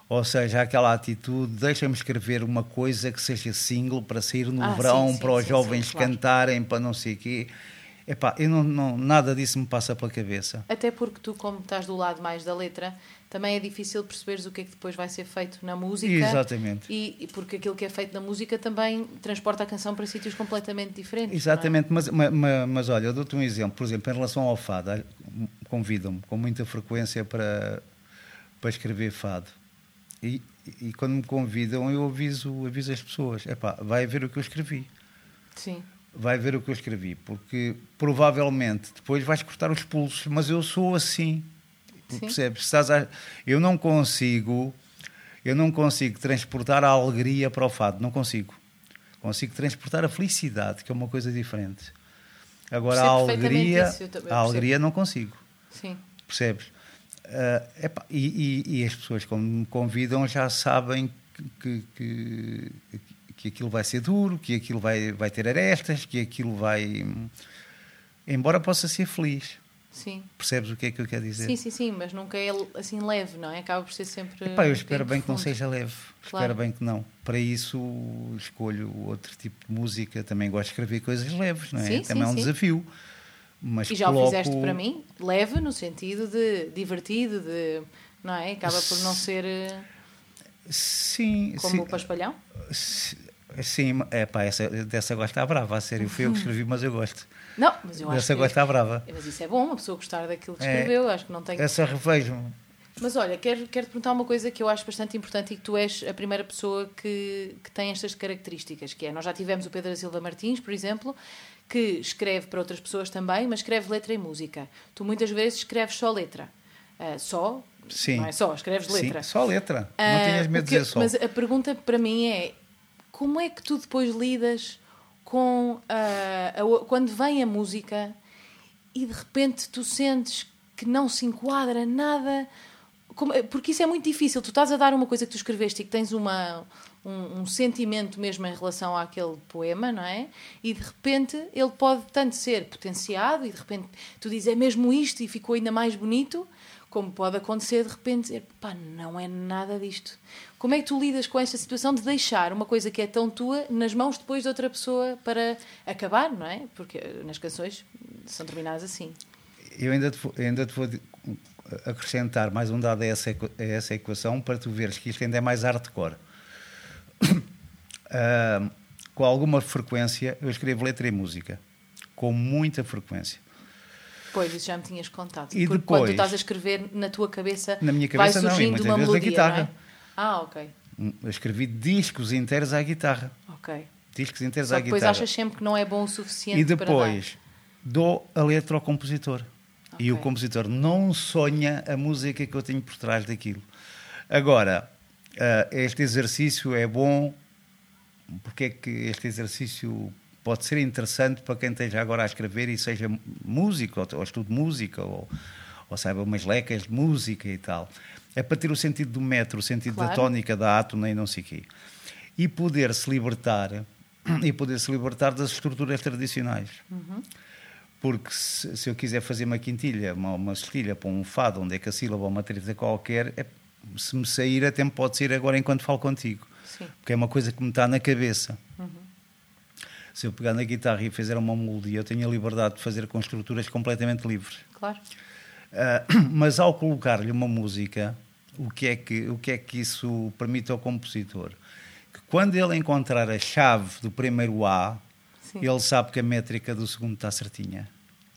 [0.09, 4.69] Ou seja, aquela atitude, deixa-me escrever uma coisa que seja single para sair no Ah,
[4.69, 6.09] verão, sim, sim, para os sim, jovens claro.
[6.11, 7.47] cantarem, para não sei o quê.
[8.07, 10.63] Epá, eu não, não, nada disso me passa pela cabeça.
[10.69, 12.95] Até porque tu, como estás do lado mais da letra,
[13.29, 16.13] também é difícil perceberes o que é que depois vai ser feito na música.
[16.13, 16.85] Exatamente.
[16.89, 20.33] E, e porque aquilo que é feito na música também transporta a canção para sítios
[20.33, 21.33] completamente diferentes.
[21.33, 21.35] é?
[21.35, 23.75] Exatamente, mas, ma- ma- mas, olha, eu dou-te um exemplo.
[23.75, 25.03] Por exemplo, em relação ao fado,
[25.67, 27.81] convidam-me com muita frequência para,
[28.59, 29.47] para escrever fado.
[30.21, 30.41] E,
[30.81, 34.41] e quando me convidam, eu aviso, aviso as pessoas: epá, vai ver o que eu
[34.41, 34.87] escrevi.
[35.55, 35.83] Sim.
[36.13, 40.63] Vai ver o que eu escrevi, porque provavelmente depois vais cortar os pulsos, mas eu
[40.63, 41.43] sou assim.
[42.09, 42.19] Sim.
[42.19, 42.63] Percebes?
[42.63, 43.07] Estás a-
[43.45, 44.73] Eu não consigo,
[45.45, 48.55] eu não consigo transportar a alegria para o fado, não consigo.
[49.21, 51.91] Consigo transportar a felicidade, que é uma coisa diferente.
[52.71, 54.03] Agora a alegria, isso,
[54.33, 55.37] a alegria não consigo.
[55.79, 55.97] Sim.
[56.27, 56.65] Percebes?
[57.25, 61.11] Ah, epá, e, e- e as pessoas, quando me convidam, já sabem
[61.59, 62.71] que, que,
[63.35, 67.05] que aquilo vai ser duro, que aquilo vai, vai ter arestas, que aquilo vai.
[68.25, 69.57] Embora possa ser feliz.
[69.91, 70.23] Sim.
[70.37, 71.47] Percebes o que é que eu quero dizer?
[71.47, 73.59] Sim, sim, sim, mas nunca é assim leve, não é?
[73.59, 74.45] Acaba por ser sempre.
[74.45, 75.93] Epá, eu espero bem que não seja leve.
[76.29, 76.45] Claro.
[76.45, 77.03] Espero bem que não.
[77.23, 77.79] Para isso
[78.37, 80.23] escolho outro tipo de música.
[80.23, 81.83] Também gosto de escrever coisas leves, não é?
[81.83, 82.35] Sim, Também sim, é um sim.
[82.35, 82.85] desafio.
[83.61, 87.81] Mas E já o coloco- fizeste para mim, leve no sentido de divertido, de.
[88.23, 88.51] Não é?
[88.51, 89.79] Acaba por não ser eh,
[90.69, 91.79] Sim, como sim.
[91.81, 92.35] o Paspalhão.
[92.71, 93.17] Si-
[93.63, 96.07] Sim, é pá, essa, dessa gosta brava, a sério.
[96.09, 97.25] Fui eu que escrevi, mas eu gosto.
[97.57, 98.39] Não, mas eu acho Dessa que.
[98.39, 99.03] gosta brava.
[99.11, 100.79] Mas isso é bom, uma pessoa gostar daquilo que É.
[100.81, 101.09] escreveu.
[101.09, 101.59] Acho que não tem.
[101.59, 102.51] Essa revejo-me.
[103.01, 105.61] Mas olha, quero, quero te perguntar uma coisa que eu acho bastante importante e que
[105.63, 109.65] tu és a primeira pessoa que, que tem estas características, que é, nós já tivemos
[109.65, 111.15] o Pedro da Silva Martins, por exemplo,
[111.67, 114.69] que escreve para outras pessoas também, mas escreve letra e música.
[114.95, 116.49] Tu muitas vezes escreves só letra.
[116.99, 117.63] Uh, só?
[117.89, 118.17] Sim.
[118.17, 119.21] Não é só, escreves letra.
[119.21, 119.89] Sim, só letra.
[119.93, 120.99] Uh, não tenhas medo de dizer só.
[120.99, 122.53] Mas a pergunta para mim é,
[123.11, 124.79] como é que tu depois lidas
[125.23, 125.81] com uh,
[126.81, 128.13] a, quando vem a música
[128.95, 132.47] e de repente tu sentes que não se enquadra nada
[133.17, 134.41] como, porque isso é muito difícil.
[134.41, 136.65] Tu estás a dar uma coisa que tu escreveste e que tens uma,
[137.07, 140.27] um, um, sentimento mesmo em relação àquele poema, não é?
[140.61, 143.87] E de repente ele pode tanto ser potenciado e de repente
[144.19, 146.45] tu dizes é mesmo isto e ficou ainda mais bonito,
[146.89, 150.19] como pode acontecer de repente dizer pá, não é nada disto.
[150.59, 153.29] Como é que tu lidas com esta situação de deixar uma coisa que é tão
[153.29, 156.63] tua nas mãos depois de outra pessoa para acabar, não é?
[156.75, 157.85] Porque nas canções
[158.25, 159.13] são terminadas assim.
[159.79, 160.89] Eu ainda te, ainda te vou
[161.85, 165.37] acrescentar mais um dado a essa, a essa equação para tu veres que isto ainda
[165.37, 166.15] é mais hardcore.
[168.07, 168.71] Uh,
[169.13, 171.59] com alguma frequência eu escrevo letra e música.
[172.15, 173.37] Com muita frequência.
[174.31, 175.53] Pois, isso já me tinhas contado.
[175.53, 178.51] E Porque depois, quando tu estás a escrever na tua cabeça, na minha cabeça vai
[178.51, 179.61] surgindo não, e uma vezes melodia, guitarra.
[179.61, 179.67] É?
[180.15, 180.69] Ah, ok.
[180.97, 183.31] Hum, eu escrevi discos inteiros à guitarra.
[183.49, 183.87] Ok.
[184.15, 185.11] Discos inteiros Só à depois guitarra.
[185.11, 187.37] achas sempre que não é bom o suficiente E depois
[187.83, 189.43] dou a letra ao compositor.
[189.99, 193.61] E o compositor não sonha a música que eu tenho por trás daquilo.
[194.29, 194.91] Agora,
[195.39, 197.33] ah, este exercício é bom
[198.43, 202.77] porque é que este exercício pode ser interessante para quem esteja agora a escrever e
[202.77, 203.09] seja
[203.43, 205.27] músico, ou, ou estude música, ou,
[205.89, 207.89] ou saiba umas lecas de música e tal.
[208.35, 210.15] É para ter o sentido do metro, o sentido da Claro.
[210.21, 211.63] tónica, da átona e não sei o quê.
[212.37, 213.85] E poder se libertar,
[214.43, 216.69] e poder se libertar das estruturas tradicionais.
[217.99, 221.75] Porque se, se eu quiser fazer uma quintilha, uma, uma cestilha para um fado, onde
[221.75, 223.45] é que a sílaba ou uma treta qualquer, é-
[223.97, 226.47] se me sair, até me pode sair agora enquanto falo contigo.
[226.65, 226.87] Sim.
[226.99, 228.57] Porque é uma coisa que me está na cabeça.
[230.13, 233.05] Se eu pegar na guitarra e fizer uma melodia, eu tenho a liberdade de fazer
[233.05, 234.57] com estruturas completamente livres.
[234.73, 234.97] Claro.
[235.71, 238.17] Ah, mas ao colocar-lhe uma música,
[238.57, 241.51] o que, é que, o que é que isso permite ao compositor?
[242.11, 244.97] Que quando ele encontrar a chave do primeiro A,
[245.41, 245.59] Sim.
[245.61, 247.87] ele sabe que a métrica do segundo está certinha.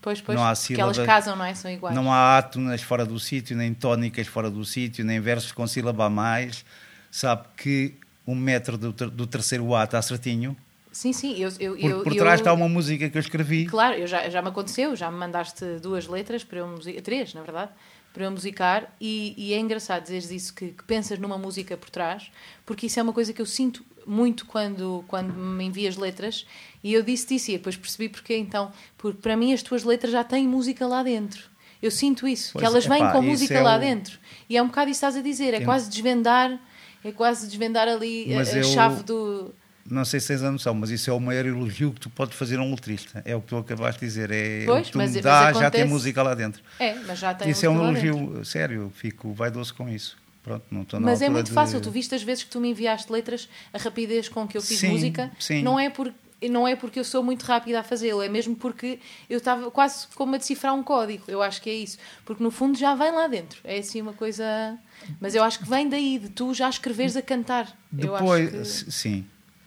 [0.00, 0.38] Pois, pois.
[0.38, 1.54] Não há porque elas casam, não é?
[1.54, 1.94] São iguais.
[1.94, 6.06] Não há átonas fora do sítio, nem tónicas fora do sítio, nem versos com sílaba
[6.06, 6.64] a mais.
[7.10, 10.56] Sabe que o metro do, ter- do terceiro A está certinho.
[10.92, 11.36] Sim, sim.
[11.36, 13.66] Eu, eu, eu, por eu- trás está uma música que eu escrevi.
[13.66, 17.34] Claro, eu já, já me aconteceu, já me mandaste duas letras para eu musicar, três,
[17.34, 17.70] na verdade,
[18.12, 21.90] para eu musicar, e, e é engraçado dizeres isso, que, que pensas numa música por
[21.90, 22.30] trás,
[22.66, 26.44] porque isso é uma coisa que eu sinto muito quando, quando me envias letras,
[26.83, 30.12] e eu disse isso, e depois percebi porque então, porque para mim as tuas letras
[30.12, 31.49] já têm música lá dentro.
[31.83, 34.18] Eu sinto isso, Pois, que elas vêm epá, com música é lá o- dentro.
[34.49, 36.59] E é um bocado isso que estás a dizer, é Tem- quase desvendar,
[37.05, 39.55] é quase desvendar ali a, eu- chave do.
[39.88, 42.37] Não sei se tens a noção, mas isso é o maior elogio que tu podes
[42.37, 43.23] fazer a um letrista.
[43.25, 44.31] É o que tu acabaste de dizer.
[44.31, 46.62] É Pois, o que tu mas- me dá, já tem acontece- música lá dentro.
[46.79, 50.16] É, mas já tem Isso é um elogio sério, fico vaidoso com isso.
[50.42, 52.61] Pronto, não estou na Mas é muito de- fácil, tu viste as vezes que tu
[52.61, 55.62] me enviaste letras, a rapidez com que eu fiz Sim, música, sim.
[55.62, 58.98] não é por não é porque eu sou muito rápida a fazê-lo, é mesmo porque
[59.29, 61.24] eu estava quase como a decifrar um código.
[61.29, 61.98] Eu acho que é isso.
[62.24, 63.61] Porque no fundo já vem lá dentro.
[63.62, 64.79] É assim uma coisa.
[65.20, 67.66] Mas eu acho que vem daí, de tu já escreveres a cantar.
[67.92, 68.90] eu Depois, acho que...
[68.90, 69.26] sim,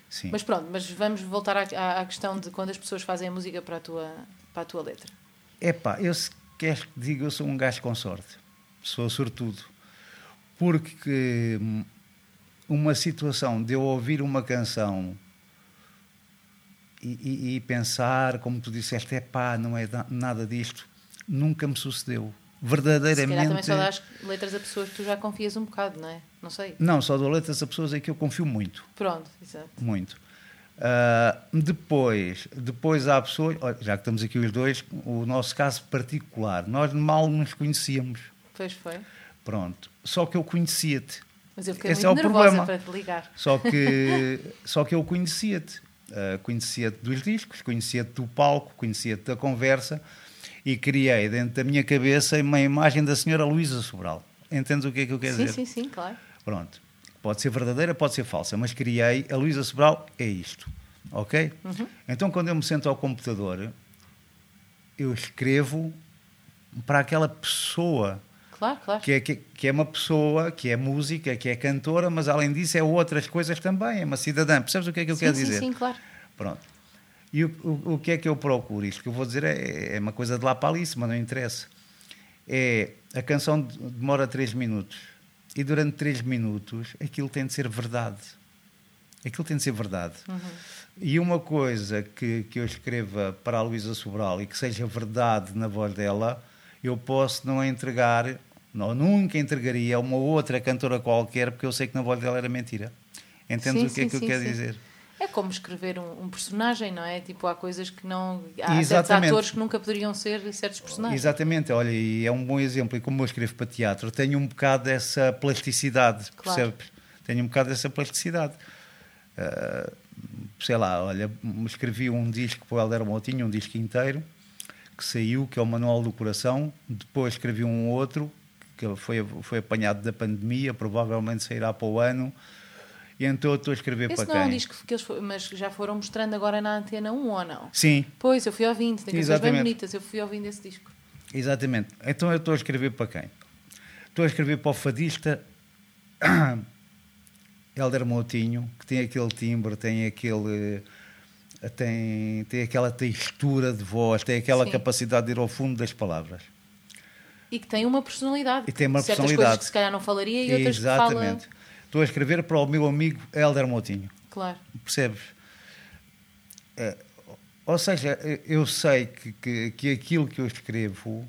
[0.09, 0.29] sim.
[0.31, 3.31] Mas pronto, mas vamos voltar à, à- à questão de quando as pessoas fazem a
[3.31, 4.11] música para a tua,
[4.51, 5.11] para a tua letra.
[5.61, 8.35] Epá, eu se queres que diga, eu sou um gajo com sorte.
[8.81, 9.61] Sou sortudo.
[10.57, 11.83] Porque hum,
[12.69, 15.17] uma situação de eu ouvir uma canção
[17.01, 20.87] e, e- e pensar, como tu disseste, epá, não é da- nada disto,
[21.27, 22.33] nunca me sucedeu.
[22.61, 23.65] Se calhar também Verdadeiramente.
[23.65, 26.21] só dás letras a pessoas que tu já confias um bocado, não é?
[26.41, 26.75] Não sei.
[26.79, 28.85] Não, só dou letras a pessoas em que eu confio muito.
[28.95, 29.67] Pronto, exato.
[29.81, 30.15] Muito.
[30.79, 36.65] Ah, depois, depois há pessoas, já que estamos aqui os dois, o nosso caso particular,
[36.65, 38.21] nós mal nos conhecíamos.
[38.53, 38.97] Pois foi.
[39.43, 39.89] Pronto.
[40.03, 41.21] Só que eu conhecia-te.
[41.55, 42.65] Mas eu fiquei Esse muito é o problema.
[42.65, 43.31] para te ligar.
[43.35, 45.81] Só que, só que eu conhecia-te.
[46.11, 50.01] Ah, conhecia-te dos discos, conhecia-te do palco, conhecia-te da conversa
[50.65, 54.23] e criei dentro da minha cabeça uma imagem da senhora Luísa Sobral.
[54.51, 55.53] Entendes o que é que eu quero Sim, dizer?
[55.53, 56.15] sim, sim, claro.
[56.45, 56.81] Pronto.
[57.21, 60.69] Pode ser verdadeira, pode ser falsa, mas criei a Luísa Sobral é isto.
[61.11, 61.51] Ok?
[61.63, 61.87] Uhum.
[62.07, 63.71] Então, quando eu me sento ao computador,
[64.97, 65.91] eu escrevo
[66.85, 68.21] para aquela pessoa
[68.63, 69.01] Claro, claro.
[69.01, 72.53] que é, que, que é uma pessoa, que é música, que é cantora, mas além
[72.53, 74.61] disso é outras coisas também, é uma cidadã.
[74.61, 75.59] Percebes o que é que eu sim, quero sim, dizer?
[75.59, 75.97] sim, claro.
[76.37, 76.61] Pronto.
[77.33, 78.85] E o, o, o que é que eu procuro?
[78.85, 81.15] Isto que eu vou dizer é, é uma coisa de lá para ali, mas não
[81.15, 81.67] interessa.
[82.47, 84.97] é a canção demora 3 minutos
[85.55, 88.21] e durante 3 minutos aquilo tem de ser verdade.
[89.25, 90.15] Aquilo tem de ser verdade.
[90.27, 90.39] Uhum.
[91.01, 95.51] E uma coisa que, que eu escreva para a Luísa Sobral e que seja verdade
[95.53, 96.41] na voz dela,
[96.83, 98.37] eu posso não entregar,
[98.73, 102.37] não, nunca entregaria a uma outra cantora qualquer, porque eu sei que na voz dela
[102.37, 102.91] era mentira.
[103.49, 104.75] Entendes sim, o que é sim, é que sim, eu quero dizer?
[105.19, 107.21] É como escrever um, um, personagem, não é?
[107.21, 108.43] Tipo, há coisas que não.
[108.61, 109.29] Há Exatamente.
[109.29, 111.21] atores que nunca poderiam ser certos personagens.
[111.21, 112.97] Exatamente, olha, e é um bom exemplo.
[112.97, 116.71] E como eu escrevo para teatro, tenho um bocado dessa plasticidade, claro.
[116.71, 116.91] percebes?
[117.25, 118.53] Tenho um bocado dessa plasticidade.
[119.37, 119.95] Uh,
[120.59, 121.31] sei lá, olha,
[121.65, 124.23] escrevi um disco para o Helder Moutinho, um disco inteiro,
[124.97, 126.73] que saiu, que é o Manual do Coração.
[126.87, 128.31] Depois escrevi um outro,
[128.89, 132.33] que foi, foi apanhado da pandemia, provavelmente sairá para o ano.
[133.19, 134.43] E então eu estou a escrever Esse para não quem?
[134.43, 137.69] é um disco que eles mas já foram mostrando agora na Antena 1 ou não?
[137.71, 138.05] Sim.
[138.17, 140.91] Pois, eu fui ouvindo, tem coisas bem bonitas, eu fui ouvindo esse disco.
[141.33, 141.89] Exatamente.
[142.05, 143.31] Então eu estou a escrever para quem?
[144.07, 145.43] Estou a escrever para o fadista
[147.75, 150.83] Helder Moutinho, que tem aquele timbre, tem aquele
[151.69, 154.71] tem, tem aquela textura de voz, tem aquela Sim.
[154.71, 156.41] capacidade de ir ao fundo das palavras.
[157.53, 158.65] E que tem uma personalidade.
[158.67, 159.45] E tem uma Certas personalidade.
[159.45, 161.43] coisas que se calhar não falaria e outras Exatamente.
[161.43, 161.63] que fala...
[161.85, 164.09] Estou a escrever para o meu amigo Helder Moutinho.
[164.31, 164.57] Claro.
[164.83, 165.21] Percebes?
[166.75, 166.97] É,
[167.63, 171.23] ou seja, eu sei que, que, que aquilo que eu escrevo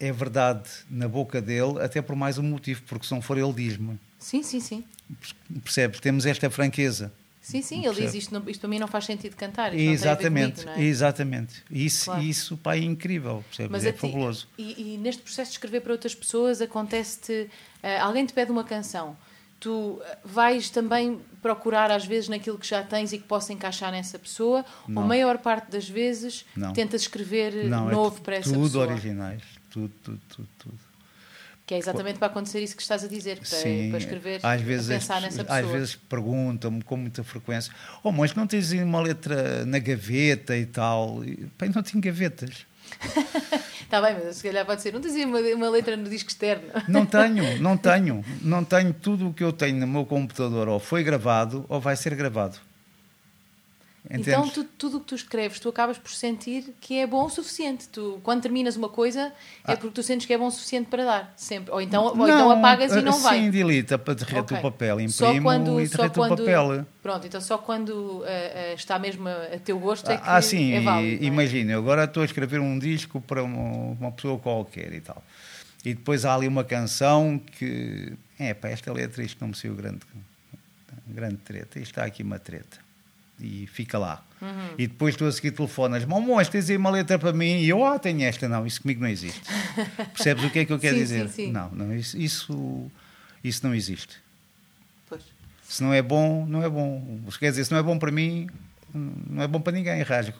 [0.00, 3.52] é verdade na boca dele, até por mais um motivo, porque se não for ele
[3.52, 3.96] diz-me.
[4.18, 4.84] Sim, sim, sim.
[5.62, 6.00] Percebes?
[6.00, 7.12] Temos esta franqueza.
[7.46, 9.72] Sim, sim, ele diz isto, não, isto para mim não faz sentido cantar.
[9.72, 10.82] exatamente, comigo, é?
[10.82, 11.62] exatamente.
[11.70, 12.22] Isso, claro.
[12.24, 13.70] isso pá, é incrível, percebes?
[13.70, 14.48] Mas é ti, fabuloso.
[14.58, 17.48] E, e, neste processo de escrever para outras pessoas, acontece-te.
[17.84, 19.16] Uh, alguém te pede uma canção,
[19.60, 23.92] tu eh, vais também procurar às vezes naquilo que já tens e que possa encaixar
[23.92, 25.02] nessa pessoa, não.
[25.02, 26.72] ou a maior parte das vezes não.
[26.72, 28.86] tentas escrever não, é novo é para essa tudo pessoa?
[28.86, 30.85] Tudo originais, tudo, tudo, tudo, tudo.
[31.66, 34.60] Que é exatamente para acontecer isso que estás a dizer, para, Sim, para escrever, às
[34.60, 35.58] vezes, pensar nessa pessoa.
[35.58, 37.72] Às vezes perguntam-me com muita frequência:
[38.04, 41.24] Oh, mas não tens uma letra na gaveta e tal?
[41.24, 42.64] E, bem, não tenho gavetas.
[43.82, 46.68] Está bem, mas se calhar pode ser: não tens uma, uma letra no disco externo?
[46.88, 48.24] Não tenho, não tenho.
[48.42, 48.94] Não tenho.
[48.94, 52.58] Tudo o que eu tenho no meu computador ou foi gravado ou vai ser gravado.
[54.08, 54.28] Entendes?
[54.28, 57.28] Então, tu, tudo o que tu escreves, tu acabas por sentir que é bom o
[57.28, 57.88] suficiente.
[57.88, 59.32] Tu, quando terminas uma coisa, é
[59.64, 59.72] ah.
[59.72, 61.72] é porque tu sentes que é bom o suficiente para dar, sempre.
[61.72, 63.38] Ou então, ou então apagas e não sim, vai.
[63.40, 64.58] Sim, delita para derreter okay.
[64.58, 66.86] o papel, imprimo quando, e quando, o papel.
[67.02, 70.28] Pronto, então só quando uh, uh, está mesmo a, a, teu gosto é ah, que
[70.28, 71.24] ah, sim, é válido.
[71.24, 71.26] É?
[71.26, 75.22] Imagina, agora estou a escrever um disco para uma, uma pessoa qualquer e tal.
[75.84, 79.74] E depois há ali uma canção que, é pá, esta letra, isto não me saiu
[79.74, 80.00] grande,
[81.08, 82.85] grande treta, isto está aqui uma treta
[83.40, 84.22] e fica lá.
[84.40, 84.74] Uhum.
[84.78, 87.60] E depois tu a seguir telefonas, mamões, tens aí uma letra para mim?
[87.60, 88.48] E eu, ah, tenho esta.
[88.48, 89.40] Não, isso comigo não existe.
[90.12, 91.28] Percebes o que é que eu quero sim, dizer?
[91.28, 91.52] Sim, sim.
[91.52, 92.90] Não, não isso, isso,
[93.42, 94.16] isso não existe.
[95.08, 95.22] Pois.
[95.62, 97.20] Se não é bom, não é bom.
[97.38, 98.48] Quer dizer, se não é bom para mim,
[98.94, 100.38] não é bom para ninguém, rasgo.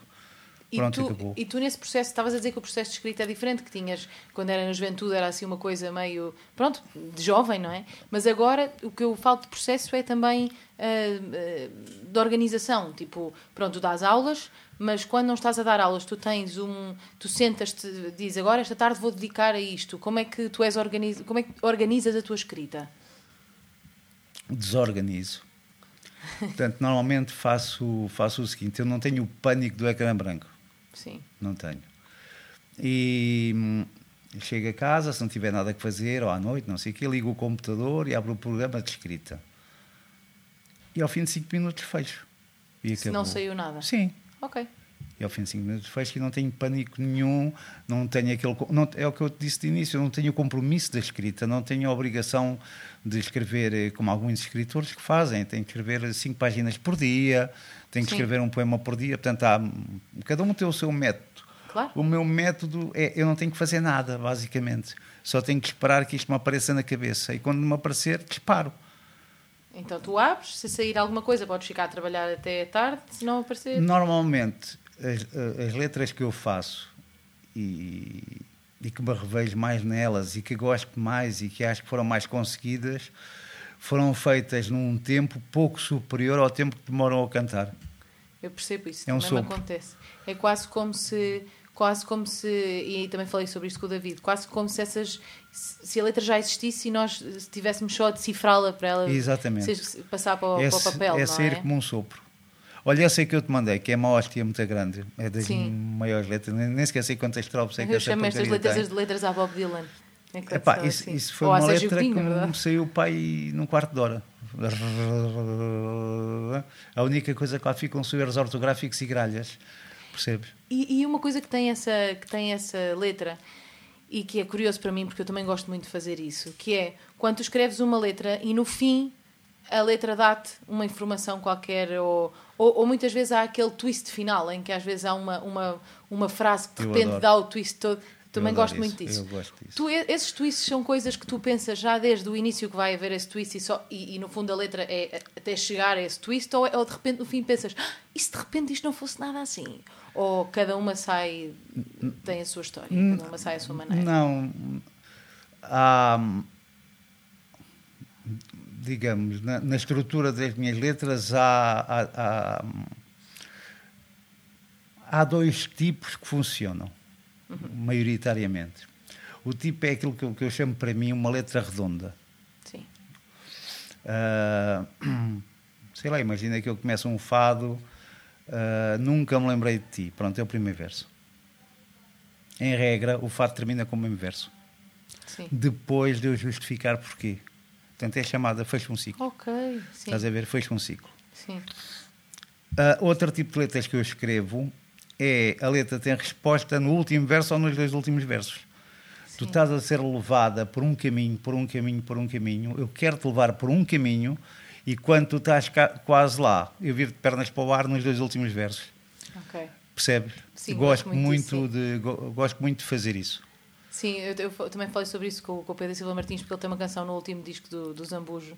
[0.71, 1.35] E Pronto, tu, acabou.
[1.37, 3.71] E tu nesse processo, estavas a dizer que o processo de escrita é diferente, que
[3.71, 7.85] tinhas, quando era na juventude, era assim uma coisa meio, pronto, de jovem, não é?
[8.11, 12.93] Mas agora o que eu falo de processo é também uh, uh, de organização.
[12.93, 16.97] Tipo, pronto, tu dás aulas, mas quando não estás a dar aulas, tu tens um.
[17.19, 19.99] Tu sentas-te, dizes agora esta tarde vou dedicar a isto.
[19.99, 22.91] Como é que tu és organiz, como é que organizas a tua escrita?
[24.51, 25.43] Desorganizo.
[26.41, 30.56] Portanto, normalmente faço, faço o seguinte: eu não tenho o pânico do ecrã branco.
[30.97, 31.23] Sim.
[31.41, 31.83] Não tenho.
[32.79, 33.87] E hum,
[34.41, 36.95] chego a casa, se não tiver nada a fazer, ou à noite, não sei o
[36.95, 39.41] quê, ligo o computador e abro o programa de escrita.
[40.95, 42.27] E ao fim de 5 minutos fecho.
[42.83, 43.83] E se não saiu nada?
[43.83, 44.11] Sim.
[44.41, 44.67] Ok.
[45.19, 47.51] E ao fim de 5 minutos fecho e não tenho pânico nenhum,
[47.89, 48.55] não tenho aquele.
[48.71, 50.99] Não, é o que eu te disse de início, eu não tenho o compromisso da
[50.99, 52.59] escrita, não tenho a obrigação
[53.05, 57.51] de escrever eh, como alguns escritores que fazem, tenho que escrever 5 páginas por dia,
[57.91, 58.17] tenho que Sim.
[58.17, 59.61] escrever um poema por dia, portanto, há,
[60.25, 61.47] cada um tem o seu método.
[61.69, 61.91] Claro.
[61.95, 64.95] O meu método é eu não tenho que fazer nada, basicamente.
[65.23, 67.35] Só tenho que esperar que isto me apareça na cabeça.
[67.35, 68.73] E quando me aparecer, disparo.
[69.75, 73.41] Então tu abres, se sair alguma coisa, podes ficar a trabalhar até tarde, se não
[73.41, 73.79] aparecer.
[73.79, 75.27] Normalmente, as,
[75.69, 76.89] as letras que eu faço
[77.55, 78.23] e,
[78.81, 82.05] e que me revejo mais nelas e que gosto mais e que acho que foram
[82.05, 83.11] mais conseguidas
[83.79, 87.75] foram feitas num tempo pouco superior ao tempo que demoram a cantar.
[88.43, 89.97] Eu percebo isso, é um também me acontece.
[90.27, 94.21] É quase como se quase como se e também falei sobre isto com o David,
[94.21, 95.21] quase como se essas
[95.53, 100.03] se a letra já existisse e nós tivéssemos só a decifrá-la para ela Exatamente.
[100.11, 101.19] passar para, é, para o papel.
[101.19, 101.57] É sair é?
[101.57, 102.26] como um sopro.
[102.89, 105.47] Olha, essa aí que eu te mandei, que é uma hóstia muito grande, é das
[105.47, 105.73] Sim.
[105.73, 109.25] maiores letras, nem, nem esqueci quantas tropes é que Eu chamo estas letras as letras
[109.25, 109.85] à Bob Dylan.
[110.33, 111.15] É Epá, isso, assim.
[111.15, 114.23] isso foi Ou uma letra que me saiu para aí num quarto de hora.
[116.95, 119.59] A única coisa que lá ficam são erros ortográficos e gralhas.
[120.13, 120.51] Percebes?
[120.71, 123.37] E, e uma coisa que tem, essa, que tem essa letra
[124.09, 126.73] e que é curioso para mim, porque eu também gosto muito de fazer isso, que
[126.73, 129.13] é quando tu escreves uma letra e no fim
[129.71, 134.51] a letra dá-te uma informação qualquer ou, ou, ou muitas vezes há aquele twist final
[134.51, 137.21] em que às vezes há uma, uma, uma frase que de Eu repente adoro.
[137.23, 138.01] dá o twist todo.
[138.33, 139.35] Também gosto muito isso, disso.
[139.35, 139.77] gosto disso.
[139.79, 143.11] Tu, esses twists são coisas que tu pensas já desde o início que vai haver
[143.13, 146.21] esse twist e, só, e, e no fundo a letra é até chegar a esse
[146.21, 147.83] twist ou, ou de repente no fim pensas "Ah,
[148.15, 149.81] e se de repente isto não fosse nada assim?
[150.15, 151.55] Ou cada uma sai,
[152.25, 154.05] tem a sua história, cada uma sai à sua maneira.
[154.05, 154.53] Não.
[155.63, 156.19] Há.
[158.87, 162.65] Digamos, na, na estrutura das minhas letras há, há, há,
[165.11, 166.89] há dois tipos que funcionam,
[167.75, 168.87] maioritariamente.
[169.45, 172.15] O tipo é aquilo que eu, que eu chamo para mim uma letra redonda.
[172.65, 172.87] Sim.
[174.05, 174.87] Ah,
[175.93, 177.77] sei lá, imagina que eu começo um fado,
[178.49, 180.13] ah, nunca me lembrei de ti.
[180.17, 181.09] Pronto, é o primeiro verso.
[182.61, 184.49] Em regra, o fado termina com o mesmo verso.
[185.27, 185.49] Sim.
[185.51, 187.39] Depois de eu justificar porquê.
[187.97, 189.27] Portanto, é chamada fecha um ciclo.
[189.27, 189.53] Ok,
[189.93, 190.05] sim.
[190.11, 190.45] Estás a ver?
[190.45, 191.09] Fecha um ciclo.
[191.33, 191.63] Sim.
[192.77, 194.71] Ah, outro tipo de letras que eu escrevo
[195.19, 198.61] é a letra tem resposta no último verso ou nos dois últimos versos.
[199.39, 199.47] Tu Sim.
[199.47, 202.75] estás a ser levada por um caminho, por um caminho, por um caminho.
[202.79, 204.37] Eu quero-te levar por um caminho
[204.87, 208.05] e quando tu estás cá- quase lá, eu viro de pernas para o ar nos
[208.05, 208.85] dois últimos versos.
[209.35, 209.69] Ok.
[209.95, 210.35] Percebes?
[210.55, 213.43] Sim, gosto gosto muito muito, de go- gosto muito de fazer isso.
[213.97, 216.61] Sim, eu, eu também falei sobre isso com, com o Pedro Silva Martins, porque ele
[216.61, 218.55] tem uma canção no último disco do, do Zambujo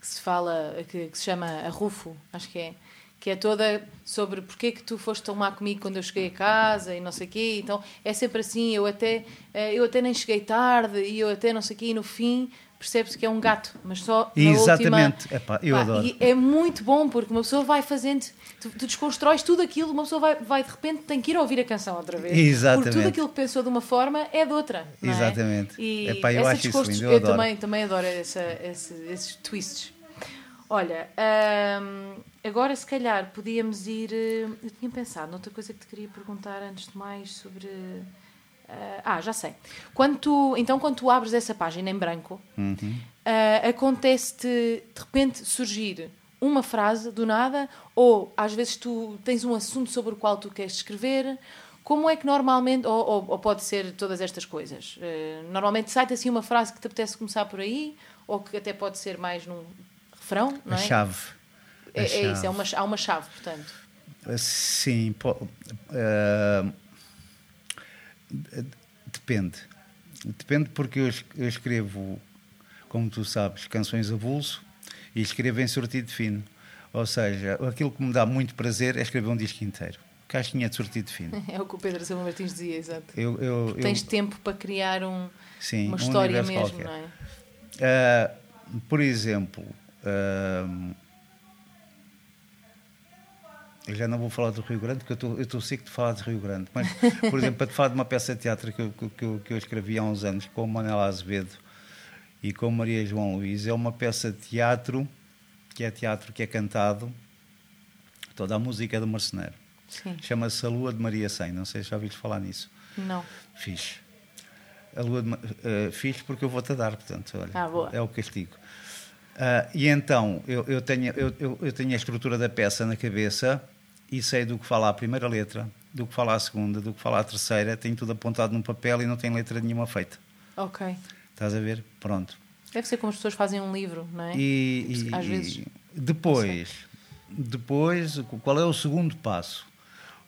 [0.00, 2.74] que se fala, que, que se chama A Rufo, acho que é,
[3.20, 6.26] que é toda sobre porque é que tu foste tão má comigo quando eu cheguei
[6.26, 7.60] a casa e não sei o quê.
[7.62, 11.52] Então é sempre assim, eu até, eh, eu até nem cheguei tarde e eu até
[11.52, 12.50] não sei o quê, e no fim
[12.84, 15.22] percebe-se que é um gato, mas só na Exatamente.
[15.24, 15.36] última...
[15.38, 16.06] Epá, eu Pá, adoro.
[16.06, 18.26] E é muito bom porque uma pessoa vai fazendo,
[18.60, 21.58] tu, tu desconstróis tudo aquilo, uma pessoa vai, vai de repente tem que ir ouvir
[21.60, 22.36] a canção outra vez.
[22.36, 22.84] Exatamente.
[22.84, 24.86] Porque tudo aquilo que pensou de uma forma é de outra.
[25.02, 25.08] é?
[25.08, 25.80] Exatamente.
[25.80, 29.92] E Epá, eu acho isso lindo, eu eu também, também adoro essa, esse- esses twists.
[30.68, 31.08] Olha,
[31.82, 34.10] hum, agora se calhar podíamos ir.
[34.12, 37.68] eh, Eu tinha pensado noutra coisa que te queria perguntar antes de mais sobre.
[38.68, 39.54] Eh, ah, já sei.
[39.92, 42.98] Quando tu, então, quando tu abres essa página em branco, Uhum.
[43.24, 44.46] ah, acontece-te
[44.94, 50.12] de repente surgir uma frase do nada, ou às vezes tu tens um assunto sobre
[50.12, 51.38] o qual tu queres escrever.
[51.82, 54.96] Como é que normalmente, ou, ou- ou pode ser todas estas coisas?
[55.00, 57.96] Eh, normalmente sai-te assim uma frase que te apetece começar por aí,
[58.26, 59.64] ou que até pode ser mais num
[60.12, 60.86] refrão, não A é?
[60.86, 61.14] chave.
[61.94, 62.48] A É, é isso, é chave.
[62.48, 63.72] uma, há uma chave, portanto.
[64.38, 65.46] Sim, po-
[65.90, 66.64] ah,
[69.12, 69.58] depende.
[70.24, 72.20] Depende porque eu, es- eu escrevo,
[72.88, 74.62] como tu sabes, canções a bolso
[75.14, 76.42] e escrevo em sortido fino.
[76.92, 79.98] Ou seja, aquilo que me dá muito prazer é escrever um disco inteiro.
[80.28, 81.42] Caixinha de sortido fino.
[81.52, 83.04] É o que o Pedro Silva Martins dizia, exato.
[83.16, 85.28] Eu, eu, Tens tempo para criar um,
[85.60, 86.86] sim, uma um história universo mesmo, qualquer.
[86.86, 87.10] não é?
[87.82, 88.34] Ah,
[88.88, 89.64] por exemplo,
[90.04, 90.66] ah,
[93.86, 96.22] eu já não vou falar do Rio Grande, porque eu estou- seco de falar de
[96.22, 96.66] Rio Grande.
[96.74, 96.88] Mas,
[97.30, 99.52] por exemplo, para te falar de uma peça de teatro que eu, que, eu, que
[99.52, 101.50] eu escrevi há uns anos com Manela Azevedo
[102.42, 105.06] e com Maria João Luís, é uma peça de teatro
[105.74, 107.12] que é teatro que é cantado,
[108.34, 109.52] toda a música é do Marceneiro.
[109.88, 110.16] Sim.
[110.22, 112.70] Chama-se A Lua de Maria Sem, não sei se já ouviste falar nisso.
[112.96, 113.24] Não.
[113.54, 113.96] Fiz.
[114.96, 117.90] A lua de, Ma- eh, fiz porque eu vou-te dar, portanto, olha, Ah, boa.
[117.92, 118.56] é o castigo.
[119.36, 123.60] Ah, e então, eu, eu, tenho, eu, eu tenho a estrutura da peça na cabeça
[124.10, 127.00] e sei do que fala a primeira letra, do que fala a segunda, do que
[127.00, 130.18] fala a terceira, tenho tudo apontado num papel e não tenho letra nenhuma feita.
[130.56, 130.96] Ok.
[131.32, 131.84] Estás a ver?
[132.00, 132.36] Pronto.
[132.72, 134.36] Deve ser como as pessoas fazem um livro, não é?
[134.36, 135.56] E, e- Às vezes.
[135.56, 136.70] e depois,
[137.28, 139.66] depois, qual é o segundo passo?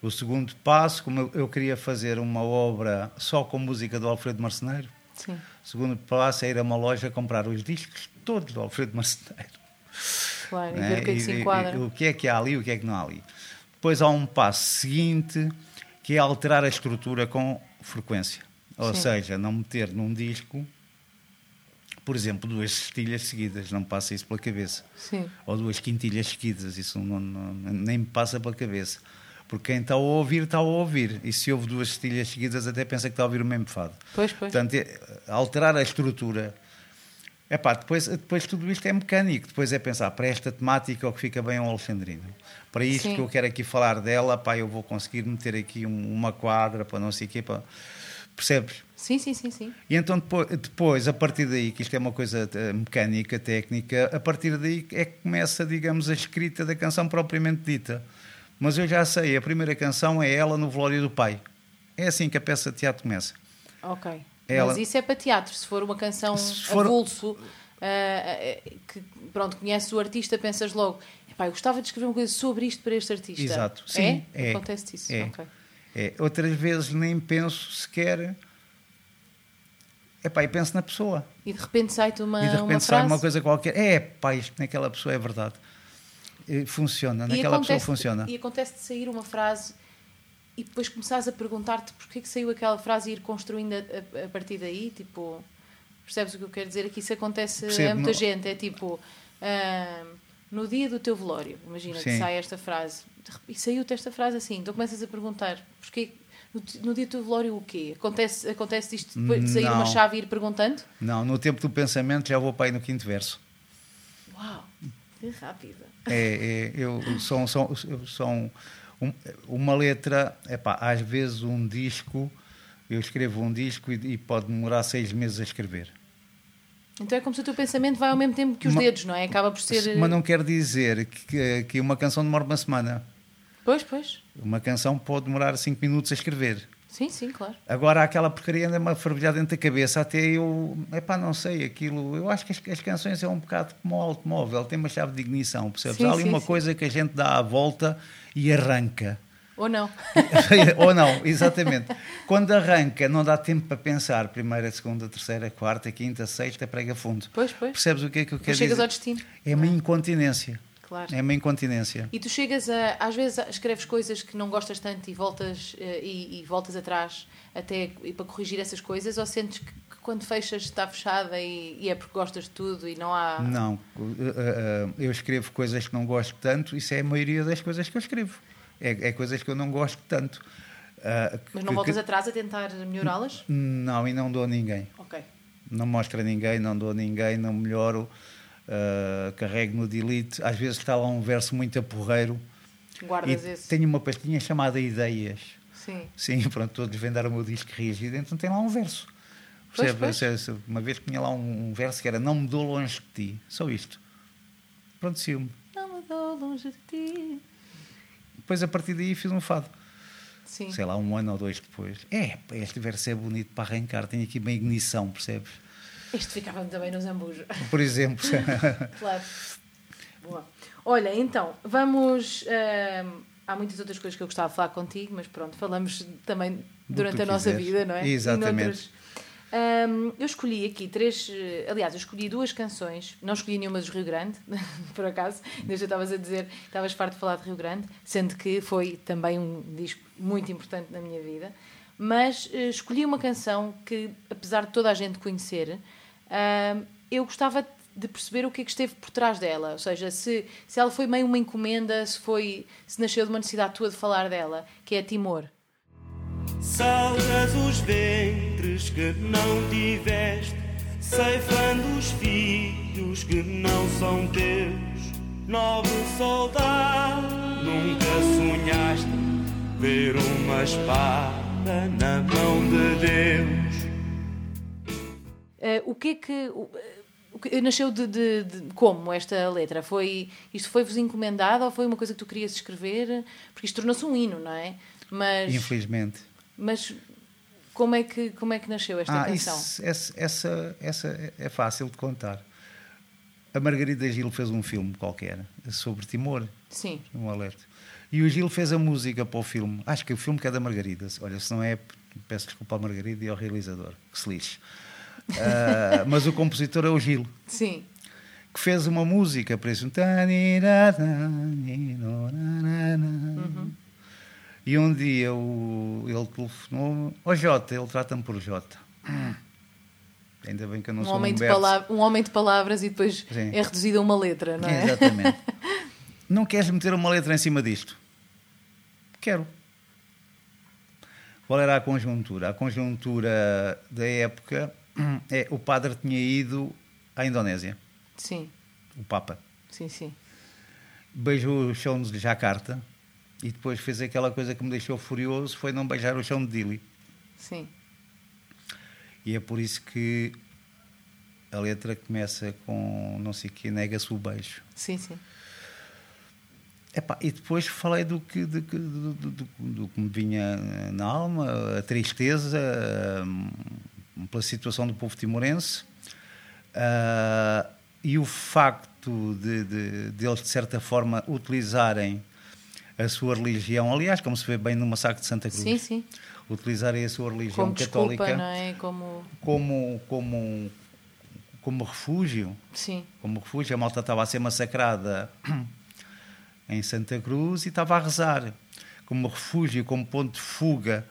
[0.03, 4.89] O segundo passo, como eu, queria fazer uma obra só com música do Alfredo Marceneiro,
[5.15, 5.33] Sim.
[5.33, 9.55] o segundo passo é ir a uma loja comprar os discos todos do Alfredo Marceneiro.
[10.48, 10.88] Claro, e né?
[10.88, 11.81] ver o que é que se E- e- enquadra.
[11.81, 13.23] o que é que há ali e o que é que não há ali.
[13.87, 15.49] Depois há um passo seguinte,
[16.03, 18.43] que é alterar a estrutura com frequência.
[18.77, 19.01] Ou Sim.
[19.01, 20.67] seja, não meter num disco,
[22.05, 24.85] por exemplo, duas cestilhas seguidas, não me passa isso pela cabeça.
[24.97, 25.31] Sim.
[25.47, 28.99] Ou duas quintilhas seguidas, isso não- não- nem me passa pela cabeça.
[29.47, 31.21] Porque quem está a ouvir, está a ouvir.
[31.23, 33.95] E se ouve duas cestilhas seguidas, até pensa que está a ouvir o mesmo fado.
[34.17, 34.51] Pois, pois.
[34.53, 36.53] Portanto, é- alterar a estrutura
[37.49, 41.21] Epá, depois, depois tudo isto é mecânico, depois é pensar para esta temática o que
[41.21, 42.25] fica bem ao Alexandrino.
[42.73, 43.15] Para isto Sim.
[43.15, 46.85] que eu quero aqui falar dela, pá, eu vou conseguir meter aqui um- uma quadra
[46.85, 47.63] para não sei o quê, para...
[48.35, 48.83] percebes?
[48.97, 49.73] Sim, sim, sim, sim.
[49.88, 54.11] E então depois, depois, a partir daí, que isto é uma coisa eh, mecânica, técnica,
[54.13, 58.03] a partir daí é que começa, digamos, a escrita da canção propriamente dita.
[58.59, 61.40] Mas eu já sei, a primeira canção é ela no velório do pai.
[61.97, 63.35] É assim que a peça de teatro começa.
[63.83, 64.21] Ok.
[64.49, 65.53] Ela- Mas isso é para teatro.
[65.55, 67.37] Se for uma canção Se for- avulso,
[67.81, 69.01] ah, que
[69.33, 72.83] pronto, conheces o artista, pensas logo, "Epá, eu gostava de escrever uma coisa sobre isto
[72.83, 73.42] para este artista.
[73.42, 73.85] Exato.
[73.88, 73.92] É?
[73.92, 74.51] Sim, é.
[74.51, 75.13] Acontece isso.
[75.13, 75.23] É.
[75.25, 75.47] Ok.
[75.94, 78.37] É, outras vezes nem penso sequer.
[80.23, 81.27] Epá, e penso na pessoa.
[81.44, 83.13] E de repente sai-te uma, e de uma repente sai frase.
[83.13, 83.77] uma coisa qualquer.
[83.77, 85.55] É, pá, isto naquela pessoa é verdade.
[86.49, 88.27] E Funciona, e naquela pessoa funciona.
[88.29, 89.75] E acontece de sair uma frase
[90.57, 94.25] e depois começares a perguntar-te porquê que saiu aquela frase e ir construindo a, a-
[94.25, 95.42] a partir daí, tipo,
[96.04, 96.87] percebes o que eu quero dizer?
[96.87, 98.98] Aqui isso acontece a Percebo, muita não- gente, é tipo,
[99.42, 100.04] ah,
[100.50, 102.19] no dia do teu velório, imagina que Sim.
[102.19, 103.02] sai esta frase,
[103.48, 106.13] e saiu-te esta frase assim, então começas a perguntar, porquê,
[106.54, 107.92] no, no dia do teu velório o quê?
[107.98, 109.75] Acontece, acontece isto depois de sair Não.
[109.75, 110.81] uma chave e ir perguntando?
[111.00, 113.38] Não, no tempo do pensamento já vou para aí no quinto verso.
[114.35, 114.65] Uau,
[115.21, 115.85] que rápida.
[116.09, 117.75] É, é, eu são, são,
[118.07, 118.50] são
[119.01, 119.13] um-
[119.49, 122.31] uma letra, epá, às vezes um disco,
[122.88, 125.92] eu escrevo um disco e, e pode demorar seis meses a escrever.
[127.01, 129.15] Então é como se o teu pensamento vai ao mesmo tempo que os dedos, não
[129.15, 129.25] é?
[129.25, 129.97] Acaba por ser...
[129.99, 133.05] Mas não quer dizer que, que uma canção demora uma semana.
[133.65, 134.23] Pois, pois.
[134.35, 136.67] Uma canção pode demorar cinco minutos a escrever.
[136.97, 137.55] Sim, sim, claro.
[137.69, 142.17] Agora aquela porcaria anda-me a fervilhar dentro da cabeça, até eu, epá, não sei, aquilo,
[142.17, 145.13] eu acho que as, as canções é um bocado como o automóvel, tem uma chave
[145.13, 145.99] de ignição, percebes?
[145.99, 146.47] Sim, Há ali sim, uma sim.
[146.47, 147.99] coisa que a gente dá a volta
[148.35, 149.19] e arranca.
[149.59, 149.90] Ou não?
[150.79, 151.87] Ou não, exatamente.
[152.27, 154.29] Quando arranca, não dá tempo para pensar.
[154.29, 157.27] Primeira, segunda, terceira, quarta, quinta, sexta, prega fundo.
[157.31, 157.73] Pois, pois.
[157.73, 158.83] Percebes o que é que eu quero chegas dizer?
[158.83, 159.21] ao destino.
[159.44, 160.59] É uma incontinência.
[160.87, 161.13] Claro.
[161.15, 162.09] É uma incontinência.
[162.13, 162.95] E tu chegas a.
[163.01, 167.27] Às vezes escreves coisas que não gostas tanto e voltas, eh, e, e voltas atrás
[167.53, 171.89] até para corrigir essas coisas, ou sentes que, que quando fechas está fechada e, e
[171.89, 173.41] é porque gostas de tudo e não há.
[173.41, 177.61] Não, uh, uh, eu escrevo coisas que não gosto tanto, isso é a maioria das
[177.61, 178.39] coisas que eu escrevo.
[178.81, 180.41] É, é coisas que eu não gosto tanto.
[181.53, 183.45] Mas não que- voltas que- atrás a tentar melhorá-las?
[183.49, 184.87] Não, e não dou a ninguém.
[184.99, 185.19] Ok.
[185.71, 188.09] Não mostro a ninguém, não dou a ninguém, não melhoro.
[188.69, 190.42] Uh, carrego no delete.
[190.42, 192.40] Às vezes está lá um verso muito aporreiro.
[193.02, 193.69] Guardas E esse.
[193.69, 195.40] tenho uma pastinha chamada Ideias.
[195.73, 196.02] Sim.
[196.17, 199.06] Sim, pronto, estou a desvendar o meu disco reagido, então tem lá um verso.
[199.75, 200.48] Pois, Percebe?
[200.48, 200.48] pois.
[200.67, 203.40] Uma vez tinha lá um, um verso que era Não me dou longe de ti.
[203.48, 204.00] Só isto.
[204.98, 205.50] Pronto, ciúme.
[205.75, 207.40] Não me dou longe de ti.
[208.37, 209.69] Depois, a partir daí, fiz um fado.
[210.46, 210.73] Sim.
[210.73, 211.98] Sei lá, um ano ou dois depois.
[212.10, 215.50] É, este verso é bonito para arrancar, tem aqui bem ignição, percebes?
[216.13, 217.44] Este ficava também no zambujo.
[217.71, 218.25] Por exemplo.
[218.98, 219.23] Claro.
[220.23, 220.44] Boa.
[220.85, 222.44] Olha, então, vamos.
[222.48, 226.65] ahm, há muitas outras coisas que eu gostava de falar contigo, mas pronto, falamos também
[226.88, 227.67] durante a nossa quiseres.
[227.67, 228.07] vida, não é?
[228.09, 228.65] Exatamente.
[228.65, 228.90] noutras.
[229.52, 231.31] Ahm, eu escolhi aqui três.
[231.33, 234.38] eh, Aliás, eu escolhi duas canções, não escolhi nenhuma dos Rio Grande,
[234.94, 238.35] por acaso, desde eu estavas a dizer, estavas farto de falar de Rio Grande, sendo
[238.37, 241.52] que foi também um disco muito importante na minha vida.
[241.99, 245.79] Mas eh, escolhi uma canção que, apesar de toda a gente conhecer,
[246.31, 247.67] ahm, eu gostava
[247.97, 249.73] de perceber o que é que esteve por trás dela.
[249.73, 253.38] Ou seja, se, se ela foi meio uma encomenda, se, foi, se nasceu de uma
[253.38, 255.44] necessidade tua de falar dela, que é Timor.
[256.61, 260.57] Salgas os ventres que não tiveste,
[261.01, 265.17] ceifando os filhos que não são teus.
[265.47, 267.35] Nobre soldado,
[267.65, 268.05] nunca
[268.37, 269.09] sonhaste
[269.79, 271.46] ver uma espada
[271.98, 273.75] na mão de Deus.
[275.58, 276.48] Eh, o que é que.
[276.50, 276.71] o-
[277.33, 279.83] o que- nasceu de, de- de- como esta letra?
[279.83, 283.25] Foi, isto foi-vos encomendado ou foi uma coisa que tu querias escrever?
[283.52, 284.75] Porque isto tornou-se um hino, não é?
[285.10, 286.21] Mas, Infelizmente.
[286.56, 286.94] mas
[287.75, 289.56] como, é que, como é que nasceu esta Ah, canção?
[289.58, 292.42] isso, essa, essa, essa é fácil de contar.
[293.52, 297.00] A Margarida Gil fez um filme qualquer sobre Timor, Sim.
[297.14, 297.62] um alerta.
[298.17, 299.83] E o Gil fez a música para o filme.
[299.85, 301.06] Acho que o filme que é da Margarida.
[301.21, 301.79] Olha, se não é,
[302.27, 304.58] peço desculpa à Margarida e ao realizador, que se lixe.
[305.38, 307.85] Ah, mas o compositor é o Gil, Sim.
[308.54, 309.87] que fez uma música para isso.
[314.64, 318.79] E um dia o, ele telefonou Ó Jota, ele trata-me por Jota.
[319.06, 319.35] Hum.
[320.48, 322.88] Ainda bem que eu não Um sou homem, de palavra, um homem de palavras e
[322.88, 323.50] depois Sim.
[323.52, 324.85] é reduzido a uma letra, não é?
[324.85, 325.38] Exatamente.
[326.27, 328.06] não queres meter uma letra em cima disto?
[329.27, 329.44] Quero.
[331.48, 332.50] Qual era a conjuntura?
[332.50, 334.72] A conjuntura da época
[335.29, 336.72] é o padre tinha ido
[337.16, 337.77] à Indonésia,
[338.16, 338.48] Sim,
[338.96, 339.37] o Papa.
[339.68, 340.14] sim, sim.
[341.12, 342.81] Beijou o chão de Jakarta
[343.42, 346.52] e depois fez aquela coisa que me deixou furioso, foi não beijar o chão de
[346.52, 346.81] Dili.
[347.37, 347.68] Sim,
[349.24, 350.31] E é por isso que
[351.50, 354.62] a letra começa com não sei o que, nega-se o beijo.
[354.72, 355.18] sim, sim.
[356.97, 360.57] Epá, e depois falei do que, do, do, do- do- que me vinha
[360.92, 361.47] na alma,
[361.79, 362.59] a tristeza
[363.27, 363.51] hum,
[364.31, 365.85] pela situação do povo timorense
[366.75, 367.67] ah,
[368.03, 372.23] e o facto de, de, de eles, de certa forma, utilizarem
[372.99, 376.05] a sua religião, aliás, como se vê bem no massacre de Santa Cruz, Sim, sim.
[376.49, 378.73] utilizarem a sua religião Como desculpa, católica não é?
[378.79, 379.25] Como...
[379.42, 380.71] como, como,
[381.61, 383.75] como refúgio Sim, como refúgio.
[383.75, 385.31] A malta estava a ser massacrada
[386.69, 388.52] em Santa Cruz e estava a rezar
[389.06, 391.06] como refúgio, como ponto de fuga,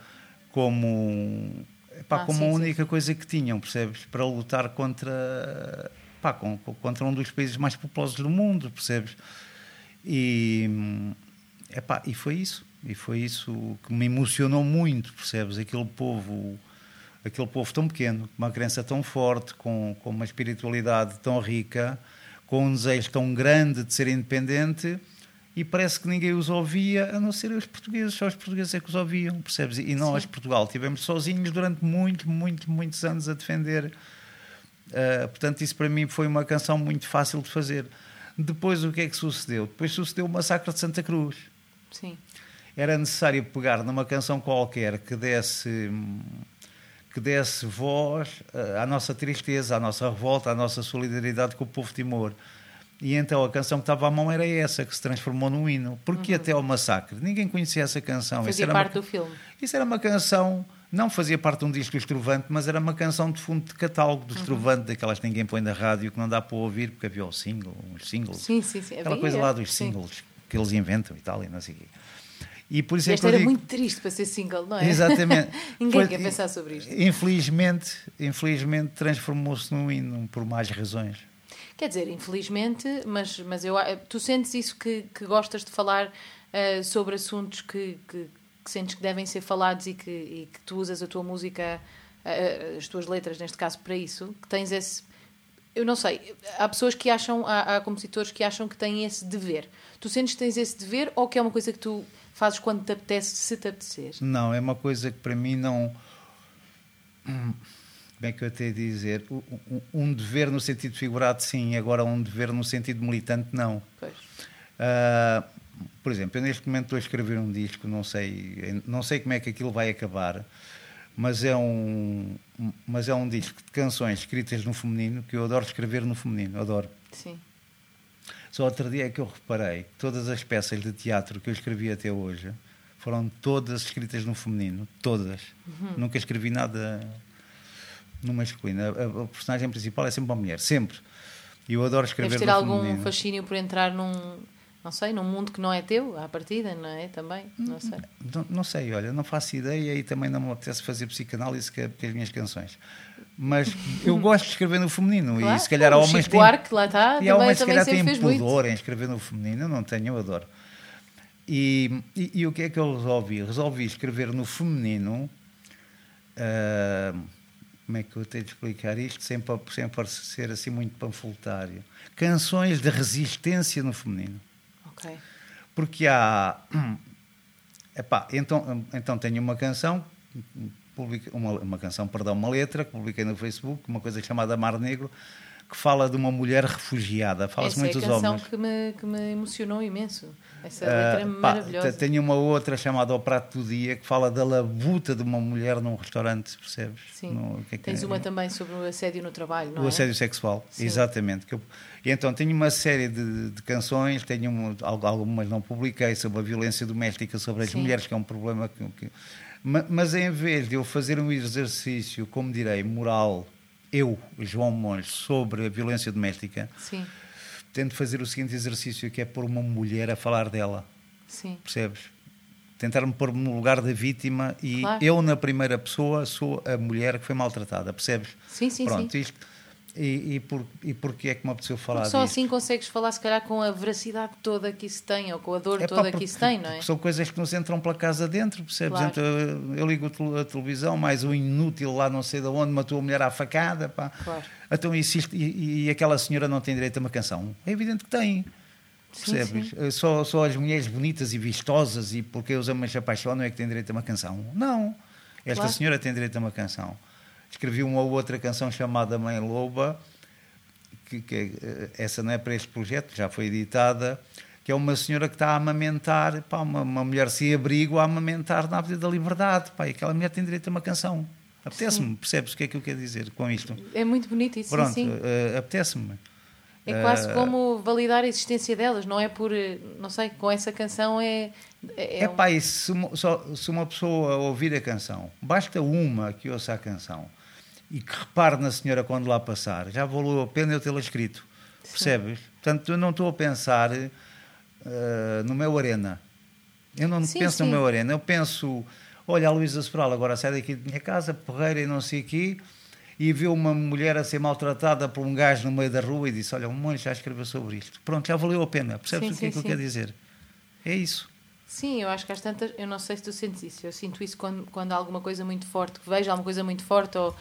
[0.52, 1.66] como,
[1.98, 4.06] epá, Ah, como sim, a sim, única coisa que tinham, percebes?
[4.06, 5.92] Para lutar contra,
[6.22, 9.16] pá, contra um dos países mais populosos do mundo, percebes?
[10.04, 10.70] E,
[11.76, 12.66] epá, e foi isso.
[12.84, 15.58] E foi isso que me emocionou muito, percebes?
[15.58, 16.60] Aquele povo
[17.24, 21.98] aquele povo tão pequeno, com uma crença tão forte, com, com uma espiritualidade tão rica,
[22.46, 25.00] com um desejo tão grande de ser independente,
[25.56, 28.80] e parece que ninguém os ouvia, a não ser os portugueses, só os portugueses é
[28.80, 29.78] que os ouviam, percebes?
[29.78, 33.94] E nós, Portugal, tivemos sozinhos durante muitos, muitos, muitos anos a defender.
[34.90, 37.86] Uh, portanto, isso para mim foi uma canção muito fácil de fazer.
[38.38, 39.66] Depois, o que é que sucedeu?
[39.66, 41.38] Depois sucedeu o massacre de Santa Cruz
[41.90, 42.18] sim.
[42.76, 45.90] era necessário pegar numa canção qualquer que desse
[47.14, 51.68] que desse voz eh, à nossa tristeza, à nossa revolta, à nossa solidariedade com o
[51.68, 52.34] povo de Timor.
[53.02, 56.00] E então a canção que estava à mão era essa, que se transformou num hino.
[56.06, 58.44] Porque até ao massacre ninguém conhecia essa canção.
[58.44, 59.32] Fazia parte uma, do filme.
[59.62, 63.32] isso era uma canção, não fazia parte de um disco Estrovante, mas era uma canção
[63.32, 66.42] de fundo de catálogo do Estrovante, daquelas que ninguém põe na rádio, que não dá
[66.42, 68.38] para ouvir, porque havia o single, os singles.
[68.38, 68.96] Sim, sim, sim.
[68.96, 69.88] Aquela Havia, coisa lá dos sim.
[69.88, 71.86] singles que eles inventam e tal, e não sei o quê.
[72.72, 74.90] E por isso E é que era digo- muito triste para ser single, não é?
[74.90, 75.50] Exatamente.
[75.80, 76.92] Ninguém Foi- quer pensar sobre isto.
[76.94, 81.18] Infelizmente, infelizmente transformou-se num hino por mais razões.
[81.78, 83.76] Quer dizer, infelizmente, mas, mas eu,
[84.08, 86.12] tu sentes isso que, que gostas de falar
[86.54, 88.30] eh, sobre assuntos que, que,
[88.64, 91.82] que sentes que devem ser falados e que, e que tu usas a tua música,
[92.24, 94.34] eh, as tuas letras, neste caso, para isso?
[94.42, 95.04] Que tens esse.
[95.76, 99.26] Eu não sei, há pessoas que acham, há, há compositores que acham que têm esse
[99.26, 99.68] dever.
[100.00, 102.86] Tu sentes que tens esse dever ou que é uma coisa que tu fazes quando
[102.86, 104.14] te apetece, se te apetecer?
[104.22, 105.94] Não, é uma coisa que para mim não.
[107.28, 107.54] Hum,
[108.18, 109.26] Como é que eu tenho a dizer?
[109.94, 113.82] Um- dever no sentido figurado, sim, agora um dever no sentido militante, não.
[114.00, 114.14] Pois.
[114.80, 115.44] Ah,
[116.02, 119.34] por exemplo, eu neste momento estou a escrever um disco, não sei, não sei como
[119.34, 120.46] é que aquilo vai acabar,
[121.18, 122.36] mas é um,
[122.88, 126.60] mas é um disco de canções escritas no feminino que eu adoro escrever no feminino,
[126.62, 126.90] adoro.
[127.12, 127.38] Sim.
[128.52, 131.54] Só outro dia é que eu reparei que todas as peças de teatro que eu
[131.54, 132.54] escrevi até hoje
[132.98, 135.42] foram todas escritas no feminino, todas.
[135.98, 137.06] Nunca escrevi nada
[138.26, 138.82] no masculino.
[138.84, 140.98] A, a- personagem principal é sempre uma mulher, sempre.
[141.70, 143.04] E eu adoro escrever Deves ter algum feminino.
[143.04, 144.12] fascínio por entrar num,
[144.84, 147.08] não sei, num mundo que não é teu, à partida, não é?
[147.08, 147.98] Também, não sei.
[148.34, 151.88] Não, não sei, olha, não faço ideia e também não me apetece fazer psicanálise que,
[151.90, 152.78] que as minhas canções.
[153.38, 153.74] Mas
[154.06, 155.56] eu gosto de escrever no feminino Claro.
[155.56, 157.86] e se calhar há O homens Buarque, lá está, e há também- homens se calhar
[157.86, 158.40] têm fez muito.
[158.40, 160.46] pudor em escrever no feminino, eu não tenho, eu adoro.
[161.48, 163.44] E, e, e o que é que eu resolvi?
[163.44, 165.28] Resolvi escrever no feminino.
[166.38, 167.14] ah,
[167.86, 171.84] como é que eu tenho de explicar isto sem, sem parecer assim muito panfletário?
[172.16, 174.40] Canções de resistência no feminino.
[174.88, 175.18] Ok.
[175.74, 176.58] Porque há.
[177.96, 180.04] Epá, então, então tenho uma canção,
[180.96, 184.78] publica- uma, uma canção, perdão, uma letra que publiquei no Facebook, uma coisa chamada Mar
[184.78, 185.10] Negro,
[185.70, 187.48] que fala de uma mulher refugiada.
[187.48, 188.48] Fala-se é muito a dos canção homens.
[188.48, 190.36] que me, que me emocionou imenso.
[190.66, 191.92] Essa Ah, letra é pá, maravilhosa.
[191.92, 195.40] te- tenho uma outra chamada Ao Prato do Dia que fala da labuta de uma
[195.40, 197.02] mulher num restaurante, percebes?
[197.14, 197.34] Sim.
[197.34, 198.06] No- o que é que Tens é?
[198.06, 199.90] uma também sobre o assédio no trabalho, não o é?
[199.90, 200.86] assédio sexual, Sim.
[200.86, 201.46] exatamente.
[201.52, 201.62] Eu-
[202.04, 206.42] então tenho uma série de, de canções, tenho um- al- algumas não publiquei sobre a
[206.42, 207.82] violência doméstica sobre as Sim.
[207.82, 209.12] mulheres, que é um problema que, que-
[209.64, 213.48] ma- mas em vez de eu fazer um exercício, como direi, moral,
[213.94, 217.06] eu, João Monge, sobre a violência doméstica, Sim,
[217.76, 220.86] tento fazer o seguinte exercício, que é pôr uma mulher a falar dela,
[221.28, 221.58] sim.
[221.62, 222.00] percebes?
[222.78, 225.04] Tentar-me pôr no lugar da vítima e Claro.
[225.04, 228.30] eu, na primeira pessoa, sou a mulher que foi maltratada, percebes?
[228.48, 229.20] Sim, sim, Pronto, sim.
[229.20, 229.38] isto.
[229.98, 232.34] E, e, por, e porquê é que me apeteceu falar Porque só disto?
[232.34, 235.60] assim consegues falar, se calhar, com a veracidade toda que isso tem, ou com a
[235.60, 236.74] dor É pá, toda que porque- isso tem, não é?
[236.74, 238.98] porque São coisas que nos entram pela casa dentro, percebes?
[239.00, 239.12] Claro.
[239.12, 242.48] Então, eu, eu ligo a tele- a televisão, mais um inútil lá não sei de
[242.48, 244.10] onde matou a mulher à facada, pá.
[244.24, 244.44] Claro.
[244.70, 247.56] Então, e, se e- e aquela senhora não tem direito a uma canção?
[247.66, 248.44] É evidente que tem.
[249.14, 249.74] Sim, Percebes?
[249.78, 253.50] Eh, Só, só as mulheres bonitas e vistosas e porque os homens se apaixonam é
[253.50, 254.46] que têm direito a uma canção.
[254.54, 254.94] Não.
[255.46, 255.72] Esta Claro.
[255.78, 256.98] senhora tem direito a uma canção.
[257.56, 259.98] Escrevi uma ou outra canção chamada Mãe Loba,
[261.06, 264.20] que, que, eh, essa não é para este projeto, já foi editada,
[264.62, 268.04] que é uma senhora que está a amamentar, pá, uma, uma mulher sem abrigo a
[268.04, 269.72] amamentar na Avenida da Liberdade.
[269.72, 271.26] Pá, e aquela mulher tem direito a uma canção.
[271.64, 273.74] Apetece-me, percebes o que é que eu quero dizer com isto?
[273.94, 276.20] É muito bonito isso, Pronto, sim, eh, apetece-me.
[276.86, 279.50] É quase eh, como validar a existência delas, não é por,
[279.98, 281.52] não sei, com essa canção é...
[281.96, 285.82] É, É um- pá, e se uma, só- se uma pessoa ouvir a canção, basta
[285.82, 287.28] uma que ouça a canção
[287.90, 291.46] e que repare na senhora quando lá passar, já valeu a pena eu tê-la escrito.
[291.82, 292.40] Percebes?
[292.62, 296.20] Portanto, eu não estou a pensar eh, no meu arena.
[296.98, 297.64] Eu não Sim, penso sim.
[297.64, 298.14] no meu arena.
[298.14, 298.84] Eu penso,
[299.28, 302.24] olha, a Luísa Sobral agora sai daqui da minha casa, porreira e não sei o
[302.24, 302.58] quê,
[303.20, 306.32] e viu uma mulher a ser maltratada por um gajo no meio da rua e
[306.32, 308.00] disse, olha, um monge já escreveu sobre isto.
[308.04, 308.98] Pronto, já valeu a pena.
[308.98, 309.68] Percebes Sim, o que é sim, que eu sim.
[309.68, 310.14] quero dizer?
[310.84, 311.30] É isso.
[311.68, 314.24] Sim, eu acho que às tantas, eu não sei se tu sentes isso, eu sinto
[314.24, 317.36] isso quando, quando há alguma coisa muito forte, que vejo alguma coisa muito forte, ou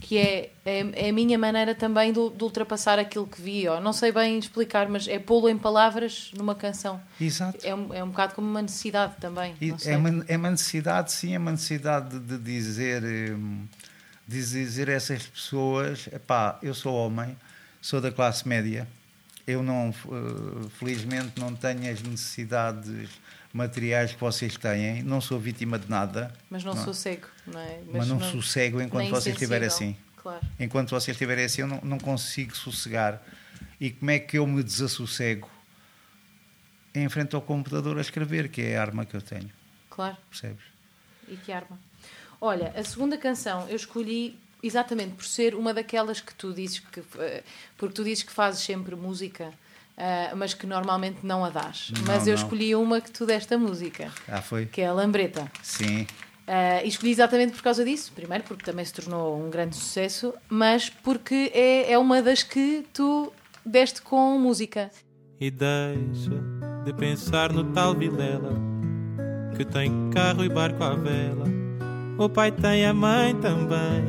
[0.00, 3.80] que é, é, é a minha maneira também de, de ultrapassar aquilo que vi, ou
[3.80, 7.00] não sei bem explicar, mas é pô-lo em palavras numa canção.
[7.20, 7.58] Exato.
[7.62, 9.54] É um, é um bocado como uma necessidade também.
[9.84, 13.66] É, uma, é uma necessidade, sim, é uma necessidade de dizer, hum,
[14.26, 17.36] de dizer a essas pessoas: epá, eu sou homem,
[17.80, 18.88] sou da classe média,
[19.46, 23.08] eu não, eh, felizmente, não tenho as necessidades
[23.52, 26.84] materiais que vocês têm, não sou vítima de nada, Mas não, Não.
[26.84, 27.80] sou cego, não é?
[27.92, 29.96] mas não, sossego enquanto vocês estiverem assim.
[30.16, 30.40] Claro.
[30.58, 33.20] Enquanto vocês estiverem assim, eu não, não consigo sossegar.
[33.80, 35.50] E como é que eu me desassossego?
[36.94, 39.50] Em frente ao computador a escrever, que é a arma que eu tenho,
[39.90, 40.16] Claro.
[40.30, 40.62] percebes?
[41.28, 41.78] E que arma.
[42.40, 47.02] Olha, a segunda canção eu escolhi exatamente por ser uma daquelas que tu dizes que.
[47.18, 47.42] eh,
[47.78, 49.52] Porque tu dizes que fazes sempre música,
[49.96, 51.90] ah, mas que normalmente não a dás.
[51.96, 52.42] Não, mas eu não.
[52.42, 54.66] escolhi uma que tu deste a música, Ah, foi?
[54.66, 55.50] que é a Lambreta.
[55.62, 56.06] Sim.
[56.46, 58.12] Ah, e escolhi exatamente por causa disso.
[58.14, 62.84] Primeiro, porque também se tornou um grande sucesso, mas porque é, é uma das que
[62.92, 63.32] tu
[63.64, 64.90] deste com música.
[65.40, 66.30] E deixa
[66.84, 68.52] de pensar no tal Vilela
[69.56, 71.46] Que tem carro e barco à vela
[72.18, 74.04] O pai tem a mãe também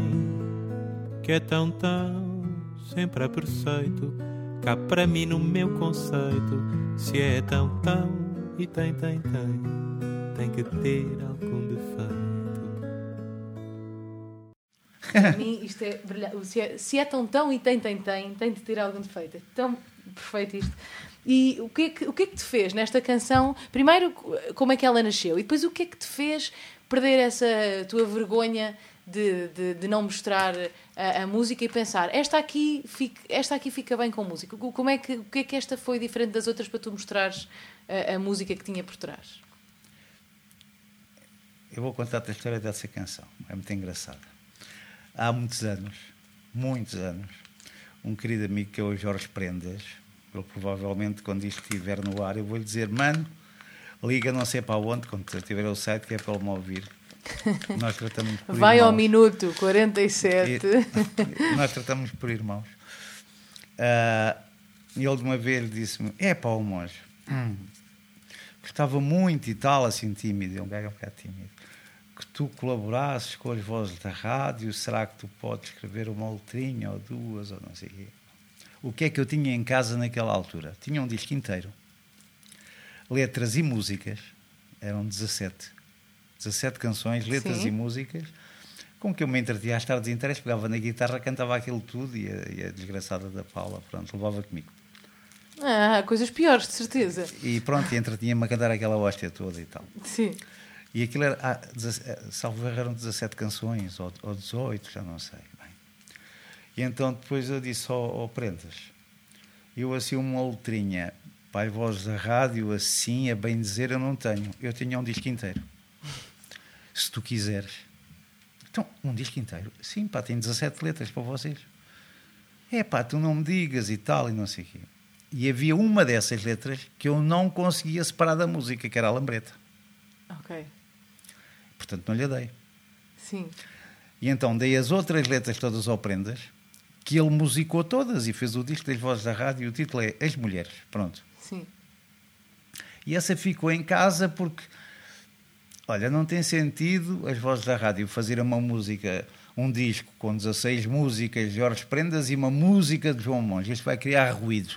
[1.24, 2.44] Que é tão tão
[2.94, 4.14] sempre a preceito
[4.64, 6.64] Cá para mim no meu conceito
[6.98, 8.10] Se é tão tão
[8.58, 9.62] e tem tem tem
[10.38, 12.64] Tem que ter algum defeito
[15.12, 16.46] Para mim, isto é brilhante.
[16.48, 19.38] Se é, se é tão tão e tem, tem, tem, tem de ter algum defeito.
[19.38, 19.78] É tão
[20.16, 20.72] perfeito isto.
[21.26, 23.56] E o que, é que, o que é que te fez nesta canção?
[23.72, 24.12] Primeiro,
[24.56, 25.38] como é que ela nasceu?
[25.38, 26.52] E depois, o que é que te fez
[26.90, 27.46] perder essa
[27.88, 30.56] tua vergonha de, de, de não mostrar
[30.96, 34.56] a, a música e pensar esta aqui, fica, esta aqui fica bem com música?
[34.58, 37.48] Como é que, o que é que esta foi diferente das outras para tu mostrares
[37.88, 39.42] a, a música que tinha por trás?
[41.76, 43.26] Eu vou contar-te a história dessa canção.
[43.50, 44.20] É muito engraçada.
[45.16, 45.96] Há muitos anos,
[46.54, 47.30] muitos anos,
[48.04, 49.84] um querido amigo que é o Jorge Prendas,
[50.34, 53.28] ele provavelmente, quando isto estiver no ar, eu vou-lhe dizer, mano,
[54.04, 56.84] liga não sei para onde, quando tiver o site, que é para ele me ouvir.
[57.80, 58.98] Nós tratamos por Vai ao irmãos.
[59.02, 60.62] minuto 47.
[60.68, 62.66] E- nós tratamos por irmãos.
[64.96, 66.96] E ele de uma vez disse-me: É pá, o monge,
[67.30, 67.56] hum,
[68.62, 71.50] gostava muito e tal, assim tímido, é um gajo um bocado tímido,
[72.16, 74.72] que tu colaborasses com as vozes da rádio.
[74.74, 78.08] Será que tu podes escrever uma letrinha ou duas ou não sei o quê?
[78.82, 80.76] O que é que eu tinha em casa naquela altura?
[80.82, 81.72] Tinha um disco inteiro,
[83.10, 84.20] letras e músicas,
[84.82, 85.72] eram 17.
[86.44, 87.68] 17 canções, letras Sim.
[87.68, 88.24] e músicas,
[89.00, 92.28] com que eu me entretia às tardes inteiras, pegava na guitarra, cantava aquilo tudo e
[92.28, 94.72] a, e a desgraçada da Paula, pronto, levava comigo.
[95.62, 97.26] Ah, coisas piores, de certeza.
[97.42, 99.84] E pronto, entretinha-me a cantar aquela hóstia toda e tal.
[100.04, 100.36] Sim.
[100.94, 105.18] E aquilo era, ah, eh, salvo erro, eram 17 canções, ou, ou 18, já não
[105.18, 105.40] sei.
[105.60, 105.70] Bem.
[106.78, 108.92] E então depois eu disse ao, ao Prendas,
[109.76, 111.14] eu assim uma letrinha,
[111.52, 114.52] pai, voz da rádio, assim, a bem dizer, eu não tenho.
[114.62, 115.62] Eu tinha um disco inteiro.
[116.94, 117.72] Se tu quiseres.
[118.70, 119.72] Então, um disco inteiro?
[119.82, 121.60] Sim, pá, tem 17 letras para vocês.
[122.72, 124.80] É pá, tu não me digas e tal, e não sei o quê.
[125.32, 129.12] E havia uma dessas letras que eu não conseguia separar da música, que era a
[129.12, 129.52] lambreta.
[130.30, 130.66] Ok.
[131.78, 132.52] Portanto, não lhe dei.
[133.18, 133.50] Sim.
[134.22, 136.40] E então dei as outras letras todas ao Prendas
[137.04, 139.66] que ele musicou todas e fez o disco das vozes da rádio.
[139.66, 140.72] E o título é As Mulheres.
[140.90, 141.24] Pronto.
[141.40, 141.66] Sim.
[143.06, 144.64] E essa ficou em casa porque,
[145.88, 150.86] olha, não tem sentido as vozes da rádio fazerem uma música, um disco com 16
[150.86, 153.72] músicas de Jorge Prendas e uma música de João Monge.
[153.72, 154.76] Isto vai criar ruído.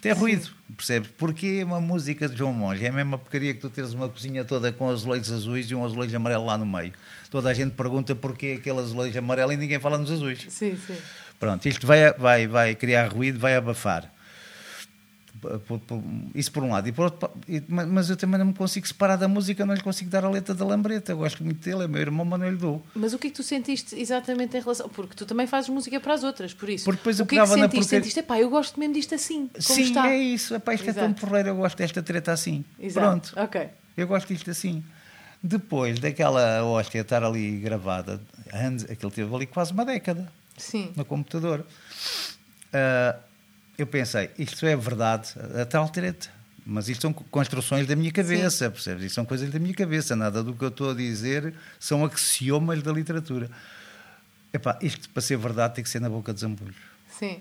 [0.00, 1.10] Tem ruído, percebes?
[1.18, 4.44] Porque uma música de João Monge é a mesma porcaria que tu teres uma cozinha
[4.44, 6.92] toda com azulejos azuis e um azulejo amarelo lá no meio.
[7.30, 10.46] Toda a gente pergunta porquê aquele azulejo amarelo e ninguém fala nos azuis.
[10.48, 10.96] Sim, sim.
[11.38, 14.10] Pronto, isto vai, vai, vai criar ruído, vai abafar.
[16.34, 16.88] Isso por um lado.
[16.88, 17.30] E por outro,
[17.68, 20.54] mas eu também não me consigo separar da música, não lhe consigo dar a letra
[20.54, 21.12] da lambreta.
[21.12, 22.84] Eu gosto muito dele, é meu irmão, mas não lhe dou.
[22.94, 24.88] Mas o que é que tu sentiste exatamente em relação.
[24.88, 26.84] Porque tu também fazes música para as outras, por isso.
[26.84, 27.68] Porque depois eu o que é que sentiste?
[27.68, 29.50] porcaria- Sentiste, pá, eu gosto mesmo disto assim.
[29.58, 30.08] Sim, está.
[30.08, 30.54] é isso.
[30.54, 31.20] Epá, isto é tão Exato.
[31.26, 32.64] porreiro, eu gosto desta treta assim.
[32.78, 33.06] Exato.
[33.32, 33.32] Pronto.
[33.36, 33.68] Ok.
[33.96, 34.82] Eu gosto disto assim.
[35.42, 38.20] Depois daquela hóstia estar ali gravada,
[38.52, 40.92] anos, aquilo teve ali quase uma década Sim.
[40.94, 41.64] no computador.
[42.72, 43.16] Ah,
[43.82, 46.28] eu pensei, isto é verdade, a tal treta.
[46.64, 49.04] Mas isto são construções da minha cabeça, percebes?
[49.04, 50.14] Isto são coisas da minha cabeça.
[50.14, 53.50] Nada do que eu estou a dizer são axiomas da literatura.
[54.52, 56.74] Epá, isto para ser verdade tem que ser na boca de Zambulho.
[57.18, 57.40] Sim.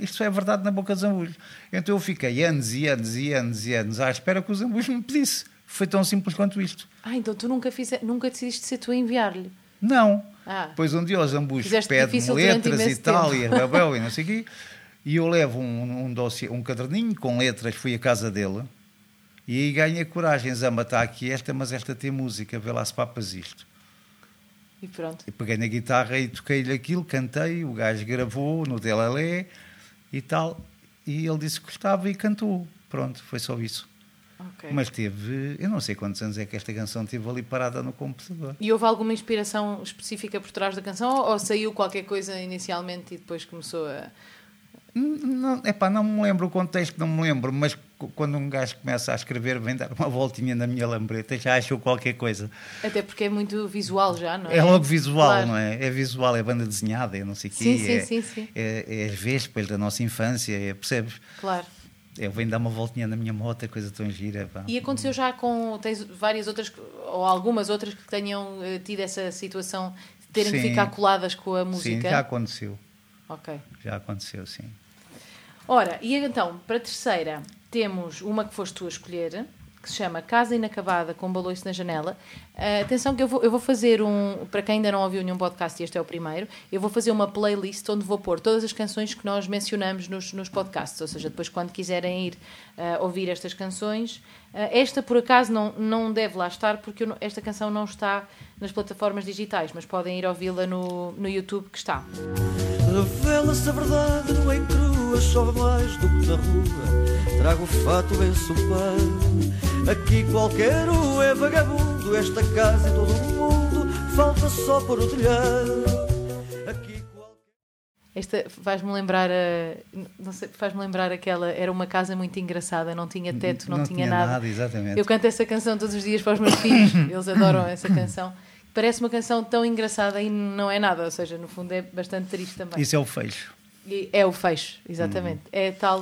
[0.00, 1.34] Isto é verdade na boca de Zambulho.
[1.72, 4.92] Então eu fiquei anos e anos e anos e anos à espera que o Zambulho
[4.92, 5.44] me pedisse.
[5.66, 6.88] Foi tão simples quanto isto.
[7.02, 7.98] Ah, então tu nunca, fize...
[8.02, 9.50] nunca decidiste ser tu a enviar-lhe.
[9.80, 10.22] Não.
[10.46, 10.70] Ah.
[10.76, 14.26] Pois um dia o Fizeste pede-me letras e tal, e rebel e não sei o
[14.26, 14.44] quê,
[15.06, 18.64] e eu levo um, um, dossiê, um caderninho com letras, fui à casa dele,
[19.46, 22.92] e aí ganha coragem, Zamba, está aqui esta, mas esta tem música, vê lá se
[22.92, 23.64] papas isto.
[24.82, 25.24] E pronto.
[25.24, 29.46] E peguei na guitarra e toquei-lhe aquilo, cantei, o gajo gravou no Delelé
[30.12, 30.60] e tal,
[31.06, 32.66] e ele disse que gostava e cantou.
[32.90, 33.88] Pronto, foi só isso.
[34.40, 34.70] Ok.
[34.72, 37.92] Mas teve, eu não sei quantos anos é que esta canção teve ali parada no
[37.92, 38.56] computador.
[38.58, 43.18] E houve alguma inspiração específica por trás da canção ou saiu qualquer coisa inicialmente e
[43.18, 44.10] depois começou a.
[44.98, 47.76] Não, epá, não me lembro o contexto, não me lembro, mas
[48.14, 51.78] quando um gajo começa a escrever, vem dar uma voltinha na minha lambreta, já achou
[51.78, 52.50] qualquer coisa.
[52.82, 54.56] Até porque é muito visual já, não é?
[54.56, 55.46] É logo visual, Claro.
[55.48, 55.74] não é?
[55.84, 57.64] É visual, é banda desenhada, é não sei o quê.
[57.64, 58.48] Sim, sim, é, sim, sim.
[58.54, 61.20] É, é as vespas da nossa infância, é, percebes?
[61.38, 61.66] Claro.
[62.18, 64.48] Eu venho dar uma voltinha na minha moto, é coisa tão gira.
[64.50, 64.64] pá.
[64.66, 65.78] E aconteceu já com.
[65.82, 66.72] Tens várias outras,
[67.12, 70.68] ou algumas outras que tenham eh, tido essa situação de terem que Sim.
[70.70, 72.08] ficar coladas com a Sim, música?
[72.08, 72.78] já aconteceu,
[73.28, 73.60] Ok.
[73.84, 74.64] já aconteceu, sim.
[75.68, 79.46] Ora, e então, para a terceira, temos uma que foste tu a escolher,
[79.82, 82.16] que se chama Casa Inacabada com Baloiço na Janela.
[82.56, 85.36] Ah, atenção que eu vou, eu vou fazer um, para quem ainda não ouviu nenhum
[85.36, 88.64] podcast, e este é o primeiro, eu vou fazer uma playlist onde vou pôr todas
[88.64, 92.38] as canções que nós mencionamos nos, nos podcasts, ou seja, depois quando quiserem ir
[92.78, 94.22] ah, ouvir estas canções,
[94.54, 98.24] ah, esta por acaso não, não deve lá estar, porque eu esta canção não está
[98.60, 102.04] nas plataformas digitais, mas podem ir ouvi-la no, no YouTube que está.
[102.86, 104.56] Revela-se a verdade, não é
[105.16, 107.38] crua, chove mais do que na rua.
[107.38, 109.18] Trago o fato bem supano.
[109.90, 115.06] Aqui qualquer um é vagabundo, esta casa e todo o mundo, falta só por o
[115.08, 115.84] telhado.
[116.66, 117.36] Aqui qualquer...
[118.14, 119.76] Esta faz-me lembrar a,
[120.18, 124.06] não sei, faz-me lembrar aquela, era uma casa muito engraçada, não tinha teto, não, tinha,
[124.06, 124.46] nada.
[124.46, 124.98] exatamente.
[124.98, 128.32] Eu canto essa canção todos os dias para os meus filhos, eles adoram essa canção.
[128.74, 132.28] Parece uma canção tão engraçada e não é nada, ou seja, no fundo é bastante
[132.28, 132.80] triste também.
[132.80, 133.55] Isso é o fecho.
[133.86, 135.42] E é o fecho, exatamente.
[135.52, 136.00] É tal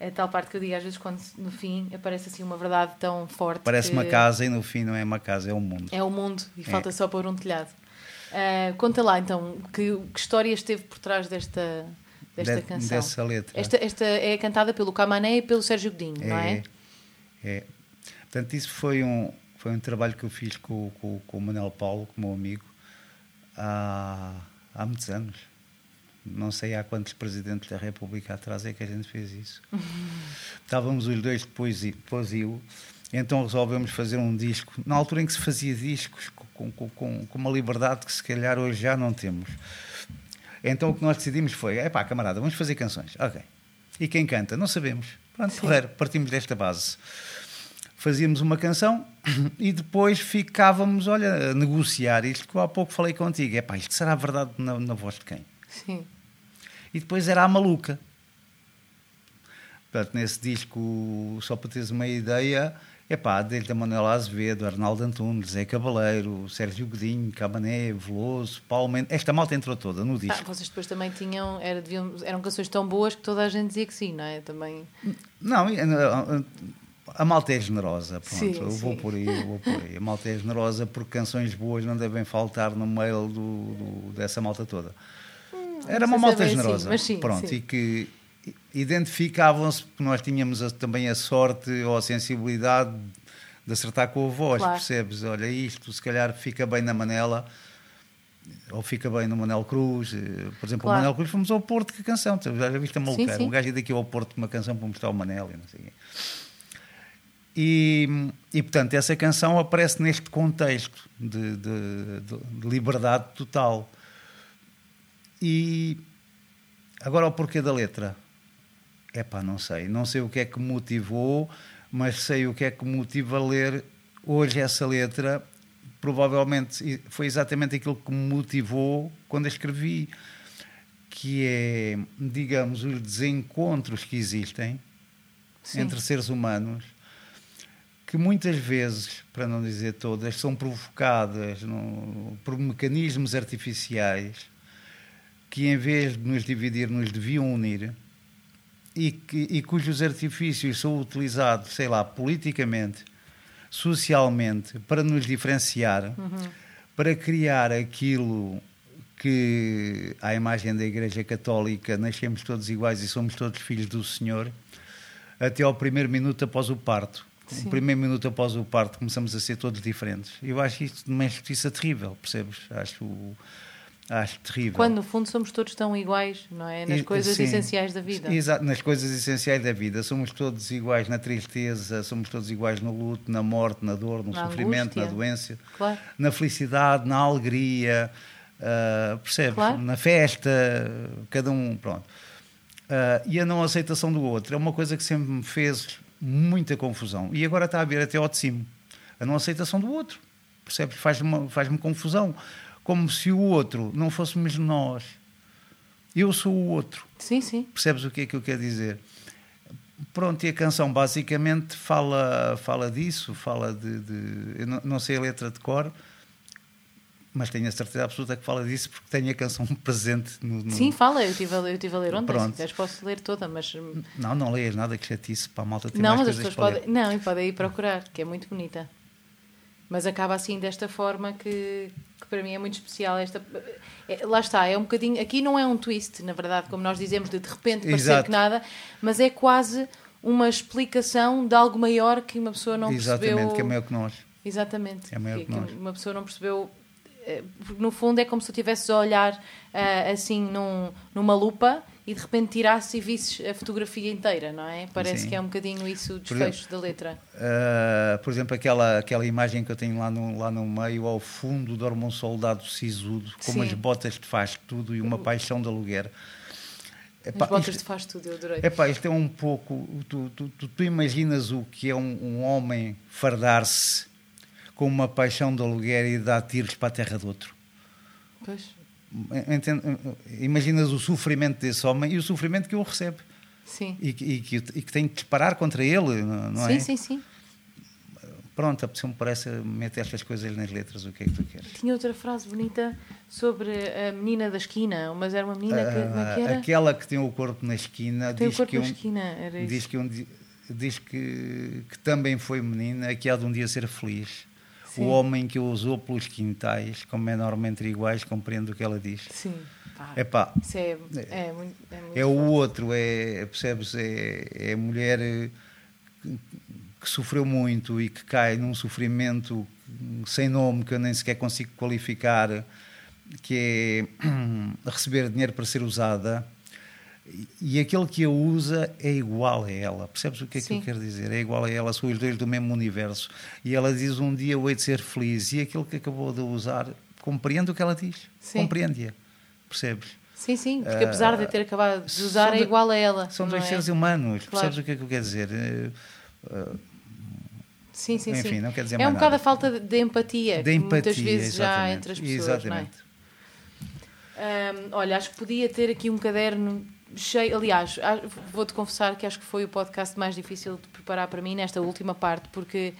[0.00, 2.92] é tal parte que eu digo às vezes quando no fim aparece assim uma verdade
[3.00, 3.62] tão forte.
[3.62, 5.88] Parece uma casa e no fim não é uma casa, é um mundo.
[5.90, 6.64] É o mundo e É.
[6.64, 7.68] falta só pôr um telhado.
[8.32, 11.86] Ah, conta lá então, que, que história esteve por trás desta,
[12.36, 12.96] desta De- canção?
[12.98, 13.58] Dessa letra.
[13.58, 16.62] Esta, esta é cantada pelo Camané e pelo Sérgio Godinho, não é?
[17.42, 17.64] É.
[18.22, 21.70] Portanto, isso foi um, foi um trabalho que eu fiz com, com, com o Manuel
[21.70, 22.64] Paulo, com o meu amigo,
[23.56, 24.34] há,
[24.74, 25.36] há muitos anos.
[26.24, 29.62] Não sei há quantos presidentes da República atrás é que a gente fez isso.
[30.64, 32.46] Estávamos os dois de poesia, poesia,
[33.12, 37.26] então resolvemos fazer um disco, na altura em que se fazia discos, com, com, com,
[37.26, 39.48] com uma liberdade que se calhar hoje já não temos.
[40.62, 43.16] Então o que nós decidimos foi: é pá, camarada, vamos fazer canções.
[43.18, 43.40] Ok.
[43.98, 44.56] E quem canta?
[44.56, 45.06] Não sabemos.
[45.34, 46.96] Pronto, porreiro, partimos desta base.
[47.96, 49.06] Fazíamos uma canção
[49.58, 53.56] e depois ficávamos, olha, a negociar isto que eu há pouco falei contigo.
[53.56, 55.44] É pá, isto será verdade na, na voz de quem?
[55.68, 56.06] Sim.
[56.92, 57.98] E depois era a maluca.
[59.90, 62.74] Portanto, nesse disco, só para teres uma ideia,
[63.08, 68.88] é pá, desde a Manuela Azevedo, Arnaldo Antunes, Zé Cabaleiro, Sérgio Godinho, Cabané, Veloso, Paulo
[68.88, 70.44] Mendes, esta malta entrou toda no Ah, disco.
[70.44, 73.86] vocês depois também tinham, era, deviam, eram canções tão boas que toda a gente dizia
[73.86, 74.40] que sim, não é?
[74.42, 74.86] Também.
[75.40, 76.42] Não, e, a,
[77.14, 78.98] a malta é generosa, pronto, Sim, eu vou sim.
[79.00, 79.96] por aí, eu vou por aí.
[79.96, 83.32] A malta é generosa porque canções boas não devem faltar no meio do,
[83.74, 84.94] do- dessa malta toda.
[85.88, 86.88] Era uma malta assim, generosa.
[86.88, 87.56] mas sim, Pronto, sim.
[87.56, 88.08] e que
[88.74, 92.92] identificavam-se, porque nós tínhamos a- também a sorte ou a sensibilidade
[93.66, 94.74] de acertar com a voz, Claro.
[94.76, 95.22] percebes?
[95.24, 97.44] Olha, isto se calhar fica bem na Manela
[98.70, 100.14] ou fica bem no Manel Cruz.
[100.14, 100.98] eh, Por exemplo, Claro.
[100.98, 102.38] o Manel Cruz fomos ao Porto a canção.
[102.42, 103.36] Já viste a maluqueira?
[103.36, 103.44] sim.
[103.44, 105.64] Um gajo ia daqui ao Porto com uma canção para mostrar o Manel e não
[105.70, 105.92] sei.
[107.56, 108.08] E,
[108.54, 113.90] e, portanto, essa canção aparece neste contexto de- de- de liberdade total.
[115.40, 115.98] E
[117.00, 118.16] agora o porquê da letra?
[119.12, 119.88] É pá, não sei.
[119.88, 121.48] Não sei o que é que me motivou,
[121.90, 123.84] mas sei o que é que me motiva a ler
[124.24, 125.44] hoje essa letra.
[126.00, 130.08] Provavelmente foi exatamente aquilo que me motivou quando a escrevi,
[131.10, 134.78] que é, digamos, os desencontros que existem
[135.62, 135.80] Sim.
[135.80, 136.84] entre seres humanos
[138.06, 144.48] que muitas vezes, para não dizer todas, são provocadas no- por mecanismos artificiais
[145.50, 147.92] que, em vez de nos dividir, nos deviam unir
[148.94, 153.04] e, que, e cujos artifícios são utilizados, sei lá, politicamente,
[153.70, 156.14] socialmente, para nos diferenciar,
[156.96, 158.60] para criar aquilo
[159.16, 164.50] que, à imagem da Igreja Católica, nascemos todos iguais e somos todos filhos do Senhor,
[165.38, 167.26] até ao primeiro minuto após o parto.
[167.48, 167.66] Sim.
[167.66, 170.32] O primeiro minuto após o parto começamos a ser todos diferentes.
[170.42, 172.58] Eu acho isto uma injustiça terrível, percebes?
[172.70, 173.04] Acho,
[174.08, 174.72] acho terrível.
[174.74, 176.86] Quando no fundo somos todos tão iguais, não é?
[176.86, 177.44] Nas coisas sim.
[177.44, 178.32] essenciais da vida.
[178.32, 180.02] Exato, nas coisas essenciais da vida.
[180.02, 184.32] Somos todos iguais na tristeza, somos todos iguais no luto, na morte, na dor, no
[184.32, 185.04] Na sofrimento, angústia.
[185.04, 185.98] na doença, Claro.
[186.18, 188.10] na felicidade, na alegria,
[188.60, 189.54] ah, percebes?
[189.54, 189.78] Claro.
[189.78, 190.50] Na festa,
[191.30, 192.04] cada um, pronto.
[192.88, 196.76] Ah, e a não aceitação do outro é uma coisa que sempre me fez muita
[196.76, 197.30] confusão.
[197.32, 198.64] E agora está a vir até ao de cima.
[199.20, 200.18] A não aceitação do outro.
[200.64, 200.96] Percebes?
[200.96, 202.34] Faz-me faz confusão.
[202.88, 205.04] Como se o outro não fôssemos nós.
[206.16, 207.04] Eu sou o outro.
[207.18, 207.64] Sim, sim.
[207.64, 208.98] Percebes o que é que eu quero dizer?
[210.14, 213.98] Pronto, e a canção basicamente fala, fala disso, fala de.
[213.98, 215.92] de- eu não, não sei a letra de cor,
[217.34, 220.64] mas tenho a certeza absoluta que fala disso porque tenho a canção presente no.
[220.64, 222.44] no- Sim, fala, eu estive a, ler- eu estive a ler ontem, Pronto.
[222.46, 223.70] se quiseres posso ler toda, mas.
[224.16, 226.86] Não, não leias nada que chatice para a malta ter Não, mas as pessoas podem.
[226.88, 228.88] Não, e podem ir procurar, que é muito bonita.
[229.90, 231.90] Mas acaba assim desta forma que
[232.28, 233.16] para mim é muito especial.
[233.18, 233.42] Esta,
[234.08, 235.20] é- lá está, é um bocadinho.
[235.20, 238.30] Aqui não é um twist, na verdade, como nós dizemos, de de repente parecer que
[238.30, 238.62] nada,
[239.02, 239.88] mas é quase
[240.22, 243.54] uma explicação de algo maior que uma pessoa não Exatamente, percebeu.
[243.54, 244.12] que é maior que nós.
[244.44, 245.14] Exatamente.
[245.14, 245.70] É maior que nós.
[245.72, 246.70] uma pessoa não percebeu.
[247.26, 249.42] eh, porque No fundo é como se tu estivesses a olhar
[249.74, 254.66] ah, assim num- numa lupa e de repente tirasse e visses a fotografia inteira, não
[254.66, 254.86] é?
[254.94, 255.28] Parece Sim.
[255.28, 257.18] que é um bocadinho isso o desfecho da letra.
[257.34, 261.20] Uh, por exemplo, aquela, aquela imagem que eu tenho lá no, lá no meio, ao
[261.20, 263.58] fundo dorme um soldado sisudo, com Sim.
[263.58, 266.10] umas botas de faz tudo e uma paixão de aluguer.
[267.26, 268.60] Epá, As botas isto- de faz tudo, eu adorei.
[268.62, 269.86] Epá, isto é um pouco.
[270.08, 274.06] Tu, tu, tu- tu imaginas o que é um, um homem fardar-se
[274.74, 277.54] com uma paixão de aluguer e dar tiros para a terra do outro.
[278.44, 278.77] Pois?
[280.40, 283.16] Imaginas o sofrimento desse homem e o sofrimento que ele recebe.
[283.64, 283.96] sim.
[284.00, 286.78] E, que- e que, e que tem que disparar contra ele, não, não sim, é?
[286.80, 287.22] sim, sim.
[288.56, 291.44] Pronto, a pessoa me parece meter estas coisas nas letras, o que é que tu
[291.44, 291.68] queres?
[291.74, 292.98] Tinha outra frase bonita
[293.28, 295.92] sobre a menina da esquina, mas era uma menina que.
[295.92, 296.58] Como é que era?
[296.58, 299.20] aquela que tem o corpo na esquina Tem o diz corpo que na um- esquina,
[299.20, 299.88] era diz isso.
[299.88, 300.26] que, um di-
[300.68, 304.47] diz que, que também foi menina, que há de um dia ser feliz.
[304.98, 305.04] Sim.
[305.04, 308.98] O homem que usou pelos quintais, como é norma entre iguais, compreende o que ela
[308.98, 309.28] diz.
[309.30, 309.54] Sim.
[309.96, 310.98] Pá, Epá, Isso é,
[311.30, 311.76] é muito.
[311.90, 313.94] É, muito é o outro, é, percebes?
[313.94, 315.50] É, é a mulher eh,
[316.20, 316.38] que,
[317.00, 319.66] que sofreu muito e que cai num sofrimento
[320.26, 322.64] sem nome que eu nem sequer consigo qualificar,
[323.42, 324.28] que é
[324.90, 326.46] receber dinheiro para ser usada.
[327.60, 330.08] E aquele que a usa é igual a ela.
[330.08, 330.76] Percebes o que é que Sim.
[330.78, 331.30] eu quero dizer?
[331.30, 333.28] É igual a ela, são os dois do mesmo universo.
[333.64, 335.52] E ela diz: Um dia eu hei de ser feliz.
[335.52, 336.88] E aquele que acabou de usar
[337.20, 338.16] compreende o que ela diz.
[338.52, 339.12] Compreende-a.
[339.68, 340.08] Percebes?
[340.34, 343.28] Sim, sim, porque apesar de ter acabado de usar, são é de- igual a ela.
[343.28, 343.66] São dois é?
[343.66, 344.66] seres humanos, Claro.
[344.66, 345.48] percebes o que é que eu quero dizer?
[345.52, 346.66] Eh,
[347.92, 348.60] Sim, sim, Enfim, sim.
[348.60, 351.18] não quer dizer é um bocado a falta de- de empatia, De que empatia, muitas
[351.18, 351.96] vezes já há exatamente.
[351.98, 352.90] entre as pessoas, Exatamente.
[354.36, 354.72] não é?
[354.72, 357.56] Hum, olha, acho que podia ter aqui um caderno cheio.
[357.56, 357.98] Aliás,
[358.52, 361.80] vou-te confessar que acho que foi o podcast mais difícil de preparar para mim nesta
[361.80, 362.94] última parte, porque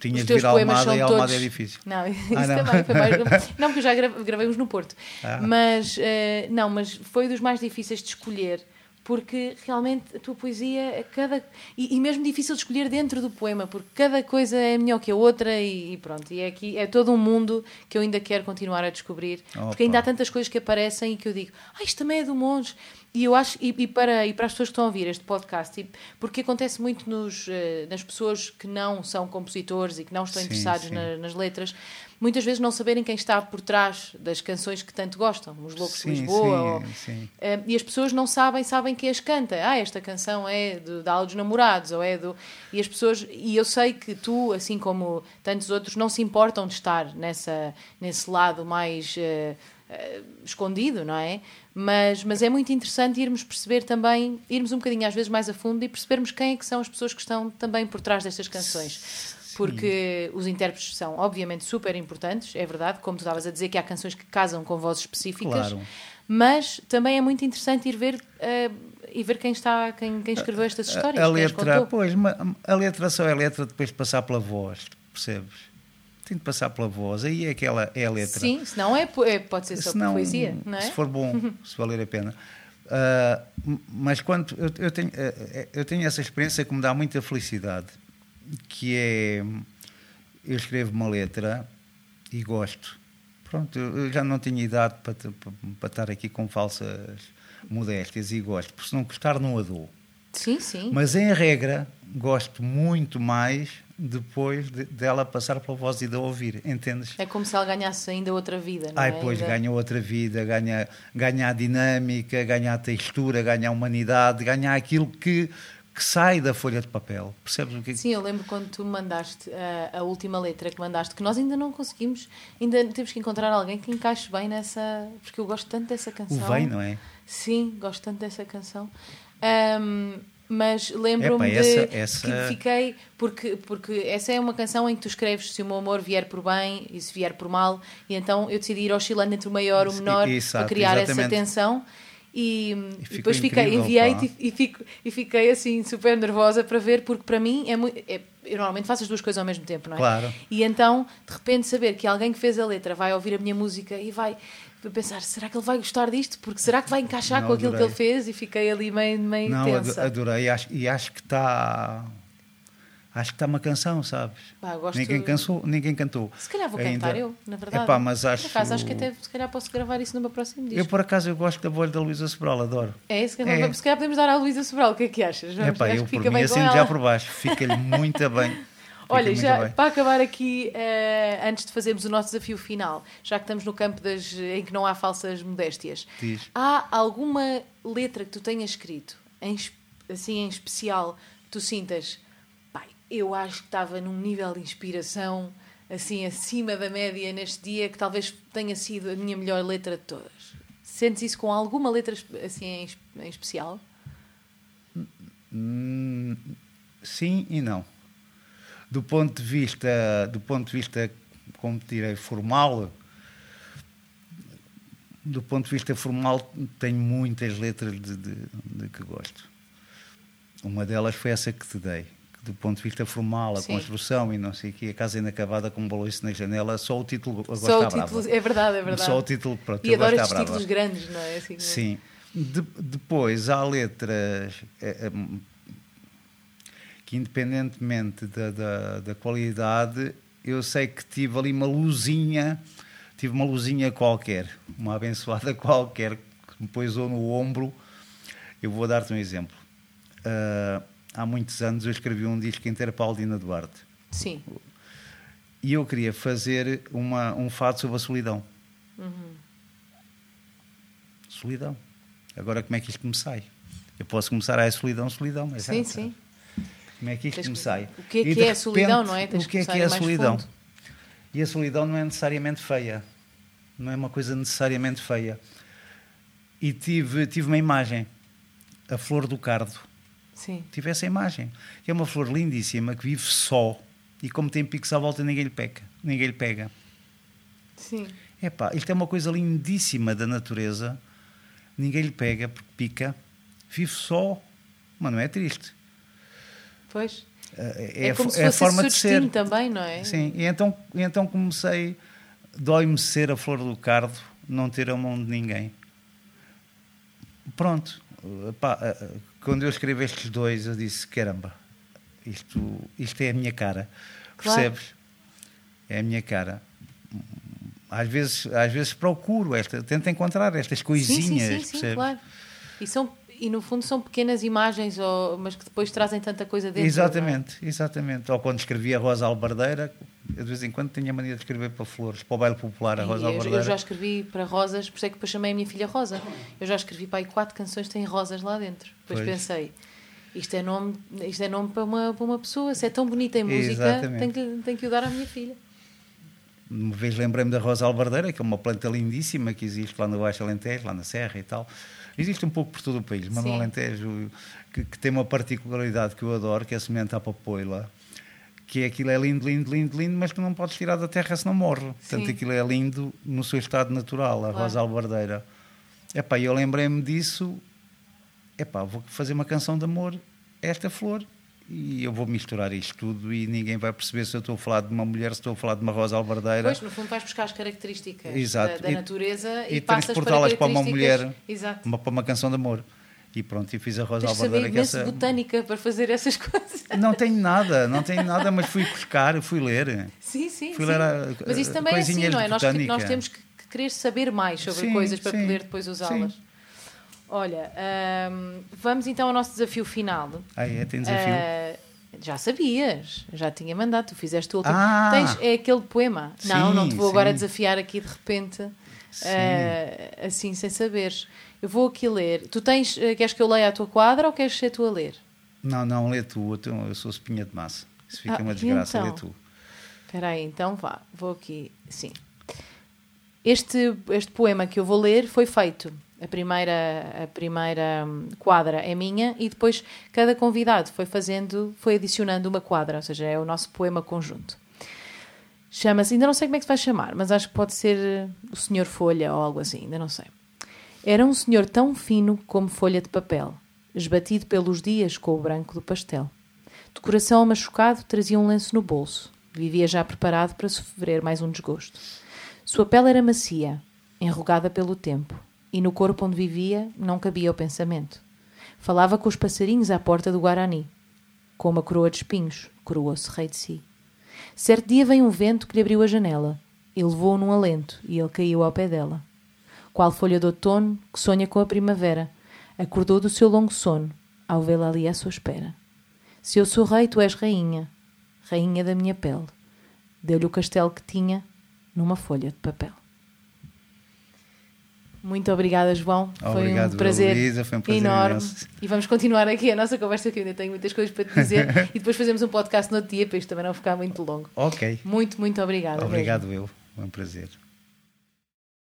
[0.00, 1.34] Tinhas os de teus vir a poemas Almada são e Almada todos...
[1.34, 1.80] é difícil.
[1.86, 2.64] Não, isso Ah, não.
[2.64, 3.16] também foi mais...
[3.58, 4.94] Não, porque eu já gra- gravemos no Porto.
[5.22, 5.40] Ah.
[5.42, 8.64] Mas, eh, não, mas foi dos mais difíceis de escolher,
[9.04, 11.44] porque realmente a tua poesia é cada
[11.76, 15.10] e, e, mesmo difícil de escolher dentro do poema porque cada coisa é melhor que
[15.10, 18.20] a outra e, e pronto e é aqui é todo um mundo que eu ainda
[18.20, 19.66] quero continuar a descobrir Opa.
[19.66, 22.24] porque ainda há tantas coisas que aparecem e que eu digo ah isto também é
[22.24, 22.74] do Monge
[23.14, 25.24] e eu acho e, e, para e para as pessoas que estão a ouvir este
[25.24, 25.84] podcast
[26.20, 30.40] porque acontece muito nos eh, nas pessoas que não são compositores e que não estão
[30.40, 30.94] Sim, interessados sim.
[30.94, 31.74] na- nas letras
[32.22, 35.96] muitas vezes não saberem quem está por trás das canções que tanto gostam os loucos
[35.96, 37.24] de Sim, Lisboa sim, ou- sim.
[37.38, 39.56] Uh, e as pessoas não sabem, sabem quem as canta.
[39.56, 42.36] Ah, esta canção é do, da Aula dos Namorados, ou é do.
[42.72, 43.26] E as pessoas.
[43.28, 47.74] E eu sei que tu, assim como tantos outros, não se importam de estar nessa,
[48.00, 49.56] nesse lado mais uh,
[50.44, 51.40] escondido, não é?
[51.74, 55.54] Mas, mas é muito interessante irmos perceber também, irmos um bocadinho às vezes mais a
[55.54, 58.46] fundo e percebermos quem é que são as pessoas que estão também por trás destas
[58.46, 59.34] canções.
[59.56, 63.78] Porque os intérpretes são, obviamente, super importantes, é verdade, como tu estavas a dizer, que
[63.78, 65.80] há canções que casam com vozes específicas, Claro.
[66.28, 68.70] mas também é muito interessante ir ver eh,
[69.12, 72.12] e ver quem está quem, quem escreveu estas histórias A, a letra, pois,
[72.64, 75.70] a letra só é letra depois de passar pela voz, percebes?
[76.24, 78.40] Tem de passar pela voz, aí é aquela é a letra.
[78.40, 81.76] sim senão é, é pode ser só Senão, poesia não é Se for bom, se
[81.76, 82.34] valer a pena.
[83.66, 86.92] M- mas quando eu, eu tenho, eh, eh, eu tenho essa experiência que me dá
[86.94, 87.86] muita felicidade,
[88.68, 89.44] que é
[90.44, 91.68] eu escrevo uma letra
[92.32, 92.98] e gosto.
[93.44, 95.32] Pronto, eu já não tenho idade para, para,
[95.78, 97.20] para estar aqui com falsas
[97.70, 99.88] modéstias e gosto, porque se não gostar não a dou.
[100.32, 101.86] sim sim Mas em regra,
[102.16, 103.68] gosto muito mais
[103.98, 107.14] depois de- dela passar pela voz e de a ouvir, entendes?
[107.18, 109.20] é como se ela ganhasse ainda outra vida não Ai, é?
[109.20, 114.42] pois, Ainda- ganha outra vida, ganha, ganha a dinâmica, ganha a textura, ganha a humanidade,
[114.44, 115.48] ganha aquilo que,
[115.94, 117.34] que sai da folha de papel.
[117.44, 119.50] Percebes o que Sim, eu lembro quando tu mandaste
[119.92, 122.28] a, a última letra que mandaste, que nós ainda não conseguimos,
[122.60, 125.08] ainda temos que encontrar alguém que encaixe bem nessa.
[125.22, 126.48] Porque eu gosto tanto dessa O canção.
[126.48, 126.96] vem, não é?
[127.26, 128.88] Sim, gosto tanto dessa canção.
[129.40, 130.18] Ahm,
[130.48, 132.94] mas lembro-me de essa- essa- que fiquei.
[133.16, 136.26] Porque, porque essa é uma canção em que tu escreves se o meu amor vier
[136.28, 139.50] por bem e se vier por mal, e então eu decidi ir oscilando entre o
[139.50, 141.30] maior e o menor exato, para criar essa exatamente.
[141.30, 141.84] tensão.
[142.34, 142.72] E,
[143.10, 144.34] e depois fiquei, enviei-te pá.
[144.38, 148.02] e, e fico, e fiquei assim super nervosa para ver, porque para mim é muito.
[148.08, 150.00] é- eu normalmente faço as duas coisas ao mesmo tempo, não é?
[150.00, 150.32] Claro.
[150.50, 153.54] E então, de repente, saber que alguém que fez a letra vai ouvir a minha
[153.54, 154.36] música e vai
[154.92, 156.38] pensar: será que ele vai gostar disto?
[156.40, 157.86] Porque será que vai encaixar Não, com aquilo que adorei.
[157.88, 158.26] ele fez?
[158.28, 160.02] E fiquei ali meio, meio Não, tensa.
[160.02, 160.48] adorei.
[160.48, 162.04] Acho, e acho que está.
[163.14, 164.38] Acho que está uma canção, sabes?
[164.58, 166.32] Pá, ninguém, cansou, ninguém cantou.
[166.38, 167.84] Se calhar vou Ainda- cantar eu, na verdade.
[167.84, 170.30] Epá, mas Por acho- acaso, acho que até se calhar posso gravar isso no meu
[170.30, 170.80] próximo disco.
[170.80, 172.94] Eu, por acaso, eu gosto da voz da Luísa Sobral, adoro.
[173.10, 173.72] É, se calhar, É.
[173.72, 175.54] se calhar podemos dar à Luísa Sobral, o que é que achas?
[175.54, 176.74] Vamos, Epá, eu que por fica mim bem com assino ela.
[176.76, 177.30] já por baixo.
[177.30, 178.64] Fica-lhe muito bem.
[179.10, 179.72] Olha, já, bem.
[179.72, 183.74] para acabar aqui, eh, antes de fazermos o nosso desafio final, já que estamos no
[183.74, 186.48] campo das, em que não há falsas modéstias, Diz.
[186.54, 189.54] há alguma letra que tu tenhas escrito, em,
[190.10, 192.18] assim em especial, que tu sintas,
[193.18, 195.52] eu acho que estava num nível de inspiração
[195.90, 200.02] assim acima da média neste dia, que talvez tenha sido a minha melhor letra de
[200.04, 200.32] todas.
[200.82, 203.78] Sentes isso com alguma letra assim em, es- em especial?
[205.52, 206.36] Hum,
[207.02, 207.84] sim e não.
[208.90, 211.10] Do ponto de vista, do ponto de vista,
[211.58, 212.90] como direi, formal,
[215.24, 219.48] do ponto de vista formal, tenho muitas letras de, de- de que gosto.
[220.64, 222.06] Uma delas foi essa que te dei.
[222.42, 223.74] Do ponto de vista formal, a Sim.
[223.74, 227.00] construção e não sei o quê, a casa inacabada com um baloiço na janela, só
[227.00, 228.30] o título agora Só o está título, brava.
[228.36, 229.02] é verdade, é verdade.
[229.06, 230.66] Só o título, pronto, E de estes estar títulos brava.
[230.66, 231.36] grandes, não é?
[231.36, 231.98] Assim, Sim.
[232.34, 235.12] De- depois há letras eh, eh,
[237.06, 240.14] que, independentemente da, da, da qualidade,
[240.44, 242.60] eu sei que tive ali uma luzinha,
[243.16, 247.72] tive uma luzinha qualquer, uma abençoada qualquer, que me poisou no ombro.
[248.62, 249.56] Eu vou dar-te um exemplo.
[250.24, 250.82] Ah,
[251.14, 253.80] há muitos anos eu escrevi um disco inteiro para a Aldina Duarte.
[254.10, 254.42] Sim.
[255.62, 258.42] E eu queria fazer uma, um fado sobre a solidão.
[258.98, 259.34] Uhum.
[261.28, 261.76] Solidão.
[262.36, 263.42] Agora como é que isto me sai?
[263.98, 265.46] Eu posso começar a é solidão, solidão.
[265.46, 266.14] Mas Sim, ah, sim.
[266.98, 267.88] Como é que isto Tens me que- sai?
[267.98, 269.26] o que é que é a solidão, repente, não é?
[269.26, 270.38] Tens o que que é que é a solidão?
[270.38, 270.50] fundo.
[271.34, 273.02] E a solidão não é necessariamente feia.
[273.78, 275.40] Não é uma coisa necessariamente feia.
[276.60, 278.06] E tive, tive uma imagem.
[278.88, 279.72] A flor do cardo.
[280.44, 280.64] Sim.
[280.72, 281.52] Tive essa imagem.
[281.84, 283.80] Que é uma flor lindíssima que vive só.
[284.22, 285.82] E como tem picos à volta, ninguém lhe pega.
[286.02, 286.70] Ninguém lhe pega.
[287.76, 288.08] Sim.
[288.42, 291.00] Epá, isto é uma coisa lindíssima da natureza.
[291.78, 293.14] Ninguém lhe pega porque pica.
[293.70, 294.42] Vive só.
[294.98, 295.72] Mas não é triste.
[296.90, 297.24] Pois.
[297.56, 299.28] É, É, a como fo- se é a fosse forma de ser.
[299.30, 300.02] também, não é?
[300.04, 301.96] Sim, e então, e então comecei.
[302.58, 304.18] Dói-me ser a flor do cardo,
[304.48, 305.72] não ter a mão de ninguém.
[307.56, 308.01] Pronto.
[308.60, 309.08] Pá, eh,
[309.42, 311.54] quando eu escrevo estes dois, eu disse: caramba,
[312.24, 313.88] isto, isto é a minha cara.
[314.36, 314.60] Claro.
[314.60, 314.94] Percebes?
[315.88, 316.62] É a minha cara.
[317.90, 321.94] Às vezes, às vezes procuro, esta, tento encontrar estas coisinhas, sim, sim, sim, percebes?
[321.94, 322.18] claro.
[322.80, 323.12] E, são,
[323.42, 326.82] e no fundo são pequenas imagens, ou, mas que depois trazem tanta coisa dentro.
[326.82, 326.86] é?
[326.86, 328.30] Exatamente, exatamente.
[328.30, 329.92] Ou quando escrevi a Rosa Albardeira,
[330.36, 332.54] eu de vez em quando tinha a mania de escrever para flores, para o baile
[332.54, 333.58] popular, a Rosa eu, Albardeira.
[333.58, 336.22] eu já escrevi para rosas, por isso é que depois chamei a minha filha Rosa.
[336.60, 338.92] Eu já escrevi para aí quatro canções que têm rosas lá dentro.
[339.00, 339.30] Depois Pois.
[339.32, 339.72] pensei,
[340.36, 343.40] isto é nome, isto é nome para, uma, para uma pessoa, se é tão bonita
[343.40, 345.56] em música, tenho que, tenho que o dar à minha filha.
[346.70, 350.20] Uma vez lembrei-me da Rosa Albardeira, que é uma planta lindíssima que existe lá no
[350.20, 351.66] Baixo Alentejo, lá na Serra e tal.
[352.16, 353.48] Existe um pouco por todo o país, mas Sim.
[353.50, 354.30] no Alentejo,
[354.72, 357.90] que, que tem uma particularidade que eu adoro, que é a semente à papoila.
[358.66, 361.36] Que é aquilo é lindo, lindo, lindo, lindo, mas que não podes tirar da terra
[361.36, 361.92] senão morre.
[361.92, 362.32] Portanto, Sim.
[362.32, 364.58] aquilo é lindo no seu estado natural, a Claro.
[364.58, 365.44] Rosa Albardeira.
[366.14, 367.58] Epá, eu lembrei-me disso.
[368.58, 371.24] Epá, vou fazer uma canção de amor a esta flor.
[371.74, 374.82] E eu vou misturar isto tudo e ninguém vai perceber se eu estou a falar
[374.82, 376.64] de uma mulher, se estou a falar de uma rosa albardeira.
[376.64, 378.74] Pois, no fundo, vais buscar as características Exato.
[378.74, 381.88] da, da E- natureza e, e para transportá-las para uma características- mulher, Exato.
[381.88, 382.84] uma, para uma canção de amor.
[383.34, 384.38] E pronto, e fiz a rosa Tens.
[384.38, 385.04] Que imenso essa...
[385.10, 386.84] botânica para fazer essas coisas.
[386.98, 390.10] Não tenho nada, não tenho nada, mas fui buscar, fui ler.
[390.20, 390.90] Sim, sim, Fui sim.
[390.92, 392.48] ler a- Mas isso também é assim, não é?
[392.48, 395.88] Nós, nós temos que, que querer saber mais sobre Sim, coisas para sim, poder depois
[395.88, 396.34] usá-las.
[397.32, 397.36] Sim.
[397.36, 397.72] Olha,
[398.30, 400.30] hum, vamos então ao nosso desafio final.
[400.56, 401.34] Ah, é, tem desafio.
[401.34, 401.76] Ah,
[402.20, 404.74] já sabias, já tinha mandado, tu fizeste o último.
[404.76, 405.10] Ah!
[405.12, 406.32] Tens, é aquele poema.
[406.44, 407.34] não, não te vou Sim, agora sim.
[407.34, 408.68] desafiar aqui de repente,
[409.10, 409.28] Sim.
[409.28, 411.26] ah, assim sem saberes.
[411.60, 412.48] Eu vou aqui ler.
[412.48, 414.90] Tu tens, ah, queres que eu leia a tua quadra ou queres ser tu a
[414.90, 415.14] ler?
[415.62, 417.86] Não, não, lê tu, eu, sou espinha de massa.
[418.08, 419.10] Isso fica Ah, uma desgraça, então?
[419.10, 419.34] lê tu.
[420.06, 421.72] Espera aí, então vá, vou aqui.
[421.88, 422.12] Sim.
[423.44, 425.92] Este, este poema que eu vou ler foi feito.
[426.22, 431.96] A primeira, a primeira hum, quadra é minha e depois cada convidado foi fazendo, foi
[431.96, 434.56] adicionando uma quadra, ou seja, é o nosso poema conjunto.
[435.68, 437.96] Chama-se, ainda não sei como é que se vai chamar, mas acho que pode ser
[437.96, 440.26] eh, o Senhor Folha ou algo assim, ainda não sei.
[441.04, 443.54] Era um senhor tão fino como folha de papel,
[443.92, 446.30] esbatido pelos dias com o branco do pastel.
[446.94, 449.32] De coração machucado, trazia um lenço no bolso.
[449.52, 451.98] Vivia já preparado para sofrer mais um desgosto.
[452.64, 453.82] Sua pele era macia,
[454.20, 455.34] enrugada pelo tempo,
[455.72, 458.20] e no corpo onde vivia não cabia o pensamento.
[458.78, 460.86] Falava com os passarinhos à porta do Guarani.
[461.56, 463.82] Com uma coroa de espinhos, coroou-se rei de si.
[464.54, 466.60] Certo dia veio um vento que lhe abriu a janela,
[466.94, 469.22] e levou-o num alento, e ele caiu ao pé dela.
[469.92, 472.30] Qual folha de outono que sonha com a primavera,
[472.78, 474.10] acordou do seu longo sono,
[474.48, 475.74] ao vê-la ali à sua espera.
[476.42, 477.88] Se eu sou rei, tu és rainha,
[478.50, 479.46] rainha da minha pele.
[480.22, 481.44] Deu-lhe o castelo que tinha
[481.94, 483.01] numa folha de papel.
[485.22, 486.32] Muito obrigada, João.
[486.40, 488.30] foi Obrigado, um prazer, Luísa, foi um prazer enorme.
[488.30, 488.66] imenso.
[488.80, 491.34] E vamos continuar aqui a nossa conversa, que eu ainda tenho muitas coisas para te
[491.34, 491.88] dizer.
[491.94, 494.50] e depois fazemos um podcast no outro dia, para isto também não ficar muito longo.
[494.56, 494.98] Ok.
[495.04, 495.96] Muito, muito obrigada.
[495.98, 496.08] mesmo.
[496.08, 497.48] Obrigado eu, foi um prazer.